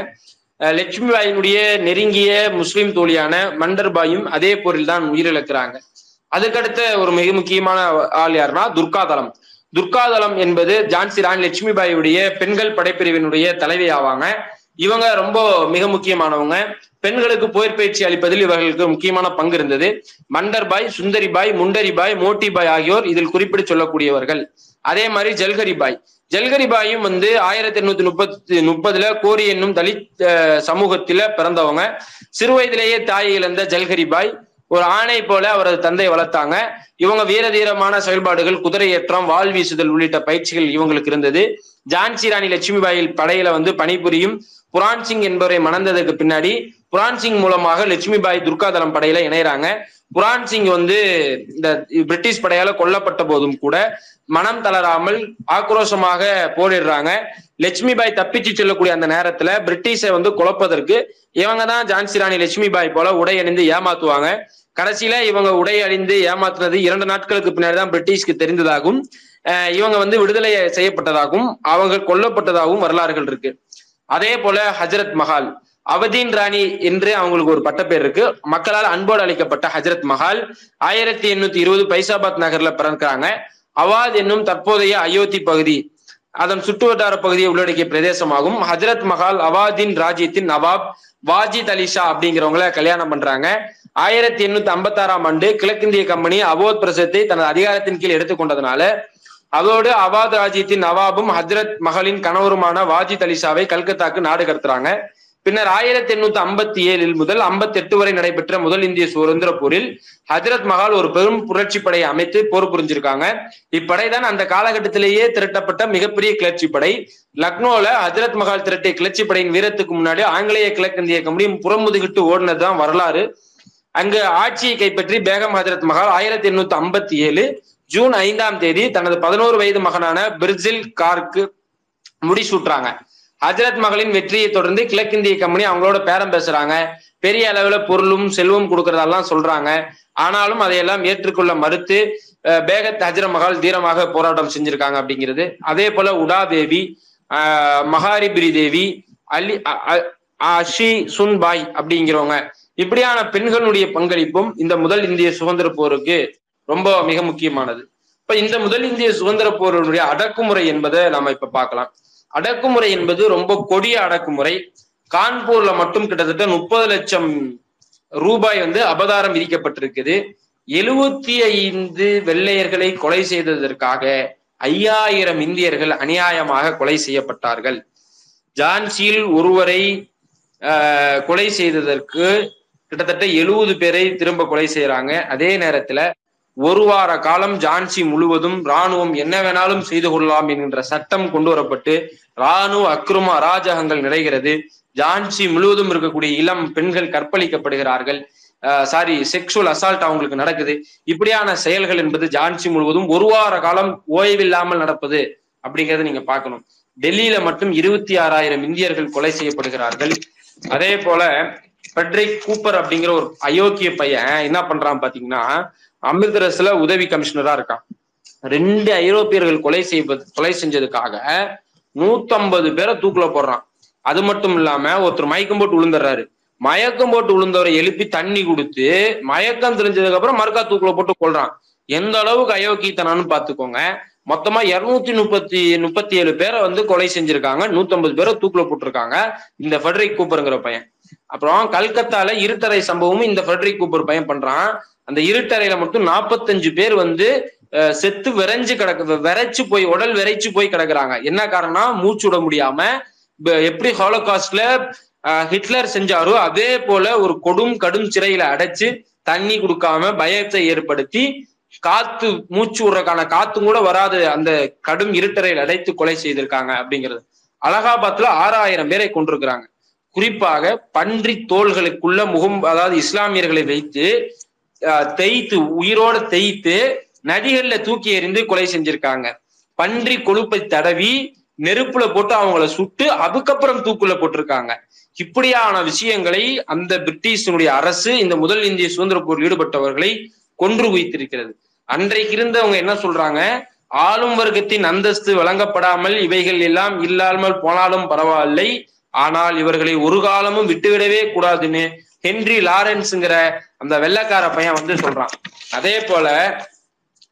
[0.79, 5.75] லட்சுமி பாயினுடைய நெருங்கிய முஸ்லிம் தோழியான மண்டர் பாயும் அதே போரில் தான் உயிரிழக்கிறாங்க.
[6.35, 7.79] அதுக்கடுத்த ஒரு மிக முக்கியமான
[8.23, 9.31] ஆள் யாருன்னா துர்காதலம்.
[9.73, 14.25] துர்காதலம் என்பது ஜான்சி ராணி லட்சுமி பாயுடைய பெண்கள் படைப்பிரிவினுடைய தலைவி ஆவாங்க
[14.75, 16.55] இவங்க ரொம்ப மிக முக்கியமானவங்க.
[16.99, 19.87] பெண்களுக்கு போர் பயிற்சி அளிப்பதில் இவர்களுக்கு முக்கியமான பங்கு இருந்தது.
[20.33, 24.41] மண்டர்பாய் சுந்தரிபாய் முண்டரிபாய் மோட்டிபாய் ஆகியோர் இதில் குறிப்பிட்டு சொல்லக்கூடியவர்கள்.
[24.81, 25.97] அதே மாதிரி ஜல்கரிபாய்.
[26.31, 30.23] ஜல்கரிபாயும் வந்து ஆயிரத்தி எண்ணூத்தி முப்பத்தி முப்பதுல கோரி என்னும் தலித்
[30.69, 31.83] சமூகத்தில பிறந்தவங்க.
[32.29, 34.31] சிறு வயதிலேயே தாயை இழந்த ஜல்கரிபாய்
[34.67, 36.55] ஒரு ஆணை போல அவரது தந்தை வளர்த்தாங்க.
[36.95, 41.43] இவங்க வீர தீரமான செயல்பாடுகள் குதிரை ஏற்றம் வால் வீசுதல் உள்ளிட்ட பயிற்சிகள் இவங்களுக்கு இருந்தது.
[41.93, 44.43] ஜான்சி ராணி லட்சுமிபாயில் படையில வந்து பணிபுரியும்
[44.73, 46.51] புரான் சிங் என்பவரை மணந்ததுக்கு பின்னாடி
[46.93, 49.67] புரான் சிங் மூலமாக லட்சுமிபாய் துர்காதளம் படையில இணையறாங்க.
[50.15, 50.97] புரான் சிங் வந்து
[51.55, 51.69] இந்த
[52.09, 53.75] பிரிட்டிஷ் படையால கொல்லப்பட்ட போதும் கூட
[54.35, 55.19] மனம் தளராமல்
[55.57, 56.23] ஆக்ரோஷமாக
[56.57, 57.11] போரிடுறாங்க.
[57.63, 60.97] லட்சுமிபாய் தப்பிச்சு செல்லக்கூடிய அந்த நேரத்துல பிரிட்டிஷை வந்து குழப்பதற்கு
[61.43, 64.29] இவங்க தான் ஜான்சி ராணி லட்சுமிபாய் போல உடை அணிந்து ஏமாத்துவாங்க.
[64.79, 69.01] கடைசியில இவங்க உடை அணிந்து ஏமாத்துனது இரண்டு நாட்களுக்கு பின்னாடி தான் பிரிட்டிஷ்க்கு தெரிந்ததாகவும்
[69.79, 73.49] இவங்க வந்து விடுதலை செய்யப்பட்டதாகவும் அவங்க கொல்லப்பட்டதாகவும் வரலாறுகள் இருக்கு.
[74.15, 75.47] அதே போல ஹஜரத் மஹால்.
[75.93, 78.25] அவதீன் ராணி என்று அவங்களுக்கு ஒரு பட்டப்பேர் இருக்கு.
[78.53, 80.39] மக்களால் அன்போடு அளிக்கப்பட்ட ஹஜரத் மஹால்.
[80.89, 83.27] ஆயிரத்தி எண்ணூத்தி இருபது பைசாபாத் நகர்ல பிறக்கிறாங்க.
[83.81, 85.77] அவாத் என்னும் தற்போதைய அயோத்தி பகுதி
[86.43, 88.59] அதன் சுற்றுவட்டார பகுதியை உள்ளடக்கிய பிரதேசமாகும்.
[88.69, 90.85] ஹஜரத் மஹால் அவாதின் ராஜ்யத்தின் நவாப்
[91.25, 93.47] வாஜித் அலிஷா அப்படிங்கிறவங்கள கல்யாணம் பண்றாங்க.
[94.05, 98.81] ஆயிரத்தி எண்ணூத்தி ஐம்பத்தி ஆறாம் ஆண்டு கிழக்கிந்திய கம்பெனி அவோத் பிரசத்தை தனது அதிகாரத்தின் கீழ் எடுத்துக்கொண்டதுனால
[99.57, 104.91] அதோடு அவாத் ராஜ்யத்தின் நவாபும் ஹஜரத் மகளின் கணவருமான வாஜித் அலிசாவை கல்கத்தாக்கு நாடு கடத்துறாங்க.
[105.45, 109.87] பின்னர் ஆயிரத்தி எண்ணூத்தி ஐம்பத்தி ஏழில் முதல் ஐம்பத்தி எட்டு வரை நடைபெற்ற முதல் இந்திய சுதந்திர போரில்
[110.31, 113.25] ஹஜரத் மஹால் ஒரு பெரும் புரட்சி படையை அமைத்து போர் புரிஞ்சிருக்காங்க.
[113.79, 116.91] இப்படை தான் அந்த காலகட்டத்திலேயே திரட்டப்பட்ட மிகப்பெரிய கிளர்ச்சி படை.
[117.43, 123.23] லக்னோல ஹஜரத் மஹால் திரட்டிய கிளர்ச்சி படையின் வீரத்துக்கு முன்னாடி ஆங்கிலேய கிழக்கிந்திய கம்பெனி புறமுதுகிட்டு ஓடினதுதான் வரலாறு.
[124.01, 127.43] அங்கு ஆட்சியை கைப்பற்றி பேகம் ஹஜரத் மஹால் ஆயிரத்தி எண்ணூத்தி ஐம்பத்தி ஏழு
[127.85, 131.47] ஜூன் ஐந்தாம் தேதி தனது பதினோரு வயது மகனான பிர்ஜில் கார்க்கு
[132.25, 132.97] முடிசூட்டுறாங்க.
[133.45, 136.87] ஹஜரத் மகளின் வெற்றியை தொடர்ந்து கிழக்கிந்திய கம்பெனி அவங்களோட பேரம் பேசுறாங்க.
[137.19, 139.83] பெரிய அளவுல பொருளும் செல்வம் கொடுக்கறதெல்லாம் சொல்றாங்க.
[140.11, 145.55] ஆனாலும் அதையெல்லாம் ஏற்றுக்கொள்ள மறுத்து பேகத் ஹஜர மகால் தீரமாக போராட்டம் செஞ்சிருக்காங்க அப்படிங்கிறது.
[145.59, 147.01] அதே போல உடா தேவி
[147.33, 152.49] ஆஹ், மகாரிபிரி தேவி அலி அ- அ- அஷி சுன்பாய் அப்படிங்கிறவங்க.
[152.73, 156.41] இப்படியான பெண்களுடைய பங்களிப்பும் இந்த முதல் இந்திய சுதந்திர போருக்கு
[156.73, 157.81] ரொம்ப மிக முக்கியமானது.
[158.21, 161.89] இப்ப இந்த முதல் இந்திய சுதந்திர போருடைய அடக்குமுறை என்பதை நாம இப்ப பார்க்கலாம்.
[162.33, 164.53] அடக்குமுறை என்பது ரொம்ப கொடிய அடக்குமுறை.
[165.11, 167.29] கான்பூர்ல மட்டும் கிட்டத்தட்ட முப்பது லட்சம்
[168.11, 170.15] ரூபாய் வந்து அபதாரம் விதிக்கப்பட்டிருக்குது.
[170.67, 174.03] எழுபத்தி ஐந்து வெள்ளையர்களை கொலை செய்ததற்காக
[174.67, 177.79] ஐயாயிரம் இந்தியர்கள் அநியாயமாக கொலை செய்யப்பட்டார்கள்.
[178.57, 179.81] ஜான்சியில் ஒருவரை
[180.61, 182.25] ஆஹ், கொலை செய்ததற்கு
[182.91, 185.99] கிட்டத்தட்ட எழுபது பேரை திரும்ப கொலை செய்யறாங்க அதே நேரத்துல
[186.57, 191.93] ஒரு வார காலம் ஜான்சி முழுவதும் ராணுவம் என்ன வேணாலும் செய்து கொள்ளலாம் என்கின்ற சட்டம் கொண்டு வரப்பட்டு
[192.41, 194.53] ராணுவ அக்ரம அராஜகங்கள் நிறைகிறது.
[194.97, 198.19] ஜான்சி முழுவதும் இருக்கக்கூடிய இளம் பெண்கள் கற்பழிக்கப்படுகிறார்கள்.
[198.91, 200.73] சாரி செக்ஷுவல் அசால்ட் அவங்களுக்கு நடக்குது.
[201.13, 205.21] இப்படியான செயல்கள் என்பது ஜான்சி முழுவதும் ஒரு வார காலம் ஓய்வில்லாமல் நடப்பது
[205.67, 206.63] அப்படிங்கறத நீங்க பார்க்கணும்.
[206.97, 210.13] டெல்லியில மட்டும் இருபத்தி ஆறாயிரம் இந்தியர்கள் கொலை செய்யப்படுகிறார்கள்.
[210.75, 211.21] அதே போல
[211.97, 215.41] பெட்ரிக் கூப்பர் அப்படிங்கிற ஒரு அயோக்கிய பையன் என்ன பண்றான் பாத்தீங்கன்னா
[216.11, 217.83] அமிர்தரஸ்ல உதவி கமிஷனரா இருக்கான்.
[218.53, 221.15] ரெண்டு ஐரோப்பியர்கள் கொலை செய்வது கொலை செஞ்சதுக்காக
[222.01, 223.63] நூத்தம்பது பேரை தூக்குல போடுறான்.
[224.01, 226.23] அது மட்டும் இல்லாம ஒருத்தர் மயக்கம் போட்டு விழுந்துடுறாரு
[226.57, 228.87] மயக்கம் போட்டு விழுந்தவரை எழுப்பி தண்ணி கொடுத்து
[229.21, 231.51] மயக்கம் தெரிஞ்சதுக்கு அப்புறம் மறுக்கா தூக்குல போட்டு கொள்றான்
[231.85, 233.79] எந்த அளவுக்கு அயோக்கியத்தனான்னு பாத்துக்கோங்க
[234.31, 237.63] மொத்தமா இருநூத்தி முப்பத்தி முப்பத்தி ஏழு பேரை வந்து கொலை செஞ்சிருக்காங்க.
[237.75, 239.15] நூத்தம்பது பேரை தூக்குல போட்டிருக்காங்க.
[239.55, 240.85] இந்த ஃபெட்ரிக் கூப்பருங்கிற பையன்.
[241.27, 244.67] அப்புறம் கல்கத்தால இருட்டறை சம்பவமும் இந்த ஃபெட்ரிக் கூப்பர் பையன் பண்றான்.
[245.03, 247.27] அந்த இருட்டறையில மட்டும் நாற்பத்தஞ்சு பேர் வந்து
[247.73, 251.23] அஹ், செத்து விரைஞ்சு கிடக்கு விரைச்சு போய் உடல் விரைச்சு போய் கிடக்குறாங்க.
[251.23, 252.79] என்ன காரணம்னா மூச்சு விட முடியாம
[253.63, 254.61] எப்படி ஹாலோகாஸ்ட்ல
[255.49, 258.87] ஹிட்லர் செஞ்சாரோ அதே போல ஒரு கொடும் கடும் சிறையில அடைச்சு
[259.23, 261.23] தண்ணி கொடுக்காம பயத்தை ஏற்படுத்தி
[261.83, 264.49] காத்து மூச்சு விடுறதுக்கான காத்தும் கூட வராது அந்த
[264.81, 267.21] கடும் இருட்டறையில் அடைத்து கொலை செய்திருக்காங்க அப்படிங்கிறது.
[267.61, 269.65] அலகாபாத்ல ஆறாயிரம் பேரை கொண்டிருக்கிறாங்க
[270.15, 274.05] குறிப்பாக பன்றி தோள்களுக்குள்ள முகம் அதாவது இஸ்லாமியர்களை வைத்து
[274.81, 276.75] அஹ், தேய்த்து உயிரோட தேய்த்து
[277.25, 279.27] நதிகள்ல தூக்கி எறிந்து கொலை செஞ்சிருக்காங்க.
[279.79, 281.11] பன்றி கொழுப்பை தடவி
[281.59, 284.71] நெருப்புல போட்டு அவங்கள சுட்டு அதுக்கப்புறம் தூக்குல போட்டிருக்காங்க.
[285.17, 290.11] இப்படியான விஷயங்களை அந்த பிரிட்டிஷனுடைய அரசு இந்த முதல் இந்திய சுதந்திர போரில் ஈடுபட்டவர்களை
[290.59, 291.51] கொன்று குவித்திருக்கிறது.
[291.89, 293.39] அன்றைக்கு இருந்தவங்க என்ன சொல்றாங்க?
[294.05, 298.69] ஆளும் வர்க்கத்தின் அந்தஸ்து வழங்கப்படாமல் இவைகள் எல்லாம் இல்லாமல் போனாலும் பரவாயில்லை.
[299.13, 301.83] ஆனால் இவர்களை ஒரு காலமும் விட்டுவிடவே கூடாதுன்னு
[302.23, 303.35] ஹென்றி லாரன்ஸ்ங்கிற
[303.77, 305.33] அந்த வெள்ளக்கார பையன் வந்து சொல்றான்.
[305.71, 306.27] அதே போல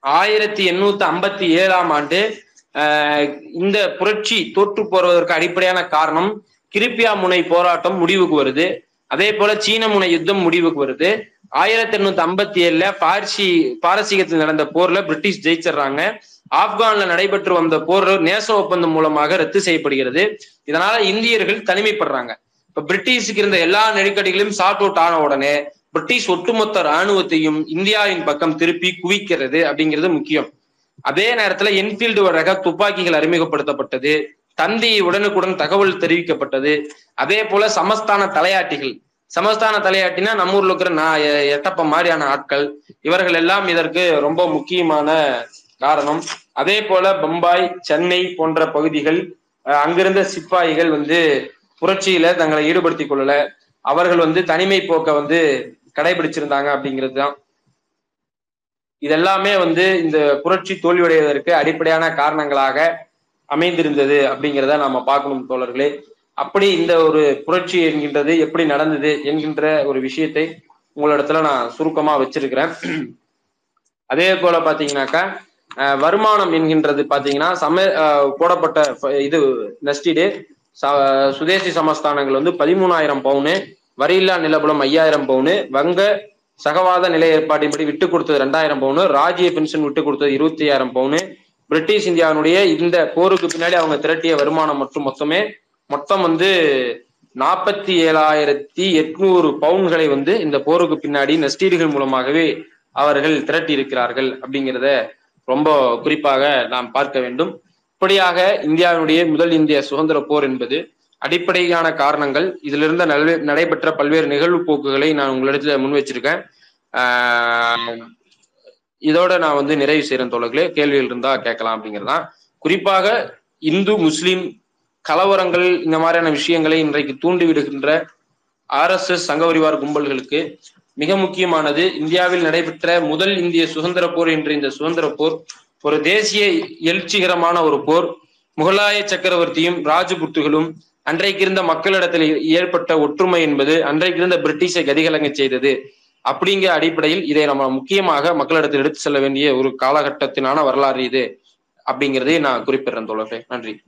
[0.04, 2.22] ஆயிரத்தி எண்ணூத்தி ஐம்பத்தி ஏழாம் ஆண்டு
[2.76, 3.24] ஆஹ்,
[3.62, 6.30] இந்த புரட்சி தோற்று போறதற்கு அடிப்படையான காரணம்
[6.74, 8.66] கிரிப்பியா முனை போராட்டம் முடிவுக்கு வருது.
[9.12, 11.10] அதே போல சீன முனை யுத்தம் முடிவுக்கு வருது.
[11.54, 13.48] ஆயிரத்தி எண்ணூத்தி ஐம்பத்தி ஏழுல பார்சி
[13.84, 16.02] பாரசீகத்தில் நடந்த போர்ல பிரிட்டிஷ் ஜெயிச்சிடுறாங்க.
[16.56, 20.24] ஆப்கான்ல நடைபெற்று வந்த போர் நேச ஒப்பந்தம் மூலமாக ரத்து செய்யப்படுகிறது.
[20.66, 22.36] இதனால இந்தியர்கள் தனிமைப்படுறாங்க.
[22.68, 29.00] இப்ப பிரிட்டிஷுக்கு இருந்த எல்லா நெருக்கடிகளையும் சார்ட் அவுட் ஆன உடனே பிரிட்டிஷ் ஒட்டுமொத்த ராணுவத்தையும் இந்தியாவின் பக்கம் திருப்பி
[29.04, 30.50] குவிக்கிறது அப்படிங்கிறது முக்கியம்.
[31.02, 39.00] அதே நேரத்துல என்ஃபீல்டு ரக துப்பாக்கிகள் அறிமுகப்படுத்தப்பட்டது தந்தி உடனுக்குடன் தகவல் தெரிவிக்கப்பட்டது அதே போல சமஸ்தான தலையாட்டிகள்.
[39.40, 45.38] சமஸ்தான தலையாட்டினா நம்ம ஊர்ல இருக்கிற நான் எ- எட்டப்ப மாதிரியான ஆட்கள் இவர்கள் எல்லாம் இதற்கு ரொம்ப முக்கியமான
[45.80, 46.24] காரணம்.
[46.52, 49.36] அதே போல பம்பாய் சென்னை போன்ற பகுதிகள்
[49.66, 51.20] அங்கிருந்த சிப்பாய்கள் வந்து
[51.82, 53.34] புரட்சியில தங்களை ஈடுபடுத்திக் கொள்ளல.
[53.86, 55.40] அவர்கள் வந்து தனிமை போக்க வந்து
[56.00, 57.36] கடைபிடிச்சிருந்தாங்க அப்படிங்கிறது தான்.
[59.02, 63.08] இதெல்லாமே வந்து இந்த புரட்சி தோல்வியடைவதற்கு அடிப்படையான காரணங்களாக
[63.50, 65.90] அமைந்திருந்தது அப்படிங்கிறத நாம பார்க்கணும் தோழர்களே.
[66.42, 70.46] அப்படி இந்த ஒரு புரட்சி என்கின்றது எப்படி நடந்தது என்கின்ற ஒரு விஷயத்தை
[70.98, 72.72] உங்களிடத்துல நான் சுருக்கமா வச்சிருக்கிறேன்.
[74.14, 75.24] அதே போல பாத்தீங்கன்னாக்கா
[75.78, 77.84] வருமானம் என்கின்றது பாத்தீங்கன்னா சம
[78.40, 78.80] போடப்பட்ட
[79.20, 79.38] இது
[79.84, 80.26] நெஸ்டிடு
[81.34, 83.54] சுதேசி சமஸ்தானங்கள் வந்து பதிமூணாயிரம் பவுனு
[83.98, 86.02] வரியில்லா நிலபுலம் ஐயாயிரம் பவுனு வங்க
[86.60, 91.20] சகவாத நிலை ஏற்பாட்டின்படி விட்டு கொடுத்தது ரெண்டாயிரம் பவுனு ராஜ்ய பென்ஷன் விட்டு கொடுத்தது இருபத்தி ஆயிரம் பவுனு.
[91.70, 95.40] பிரிட்டிஷ் இந்தியாவினுடைய இந்த போருக்கு பின்னாடி அவங்க திரட்டிய வருமானம் மற்றும் மொத்தமே
[95.90, 96.50] மொத்தம் வந்து
[97.36, 104.88] நாற்பத்தி ஏழாயிரத்தி எட்நூறு பவுன்களை வந்து இந்த போருக்கு பின்னாடி நெஸ்டீடுகள் மூலமாகவே அவர்கள் திரட்டி இருக்கிறார்கள் அப்படிங்கிறத
[105.46, 107.62] ரொம்ப குறிப்பாக நாம் பார்க்க வேண்டும்.
[107.94, 112.60] இப்படியாக இந்தியாவினுடைய முதல் இந்திய சுதந்திர போர் என்பது அடிப்படையான காரணங்கள்.
[112.62, 116.46] இதிலிருந்து நல்வே- நடைபெற்ற பல்வேறு நிகழ்வு போக்குகளை நான் உங்களிடத்துல முன் வச்சிருக்கேன்.
[116.98, 118.08] ஆஹ்
[119.00, 120.70] இதோட நான் வந்து நிறைவு செய்யறேன் தோழர்களே.
[120.72, 122.28] கேள்விகள் இருந்தா கேட்கலாம் அப்படிங்கிறதான்
[122.58, 124.62] குறிப்பாக இந்து முஸ்லிம்
[125.10, 128.06] கலவரங்கள் இந்த மாதிரியான விஷயங்களை இன்றைக்கு தூண்டிவிடுகின்ற
[128.74, 130.60] ஆர்எஸ்எஸ் சங்கபரிவார் கும்பல்களுக்கு
[130.94, 131.96] மிக முக்கியமானது.
[131.96, 135.36] இந்தியாவில் நடைபெற்ற முதல் இந்திய சுதந்திர போர் என்ற இந்த சுதந்திர போர்
[135.82, 136.46] ஒரு தேசிய
[136.92, 138.08] எழுச்சிகரமான ஒரு போர்.
[138.58, 140.70] முகலாய சக்கரவர்த்தியும் ராஜபுத்துகளும்
[141.04, 145.94] அன்றைக்கு இருந்த மக்களிடத்தில் ஏற்பட்ட ஒற்றுமை என்பது அன்றைக்கு இருந்த பிரிட்டிஷை கதிகலங்க செய்தது.
[146.30, 151.42] அப்படிங்கிற அடிப்படையில் இதை நம்ம முக்கியமாக மக்களிடத்தில் எடுத்து செல்ல வேண்டிய ஒரு காலகட்டத்தினான வரலாறு இது
[151.92, 153.44] அப்படிங்கிறதே நான் குறிப்பிடுறேன் தோழர்களே.
[153.48, 153.82] நன்றி.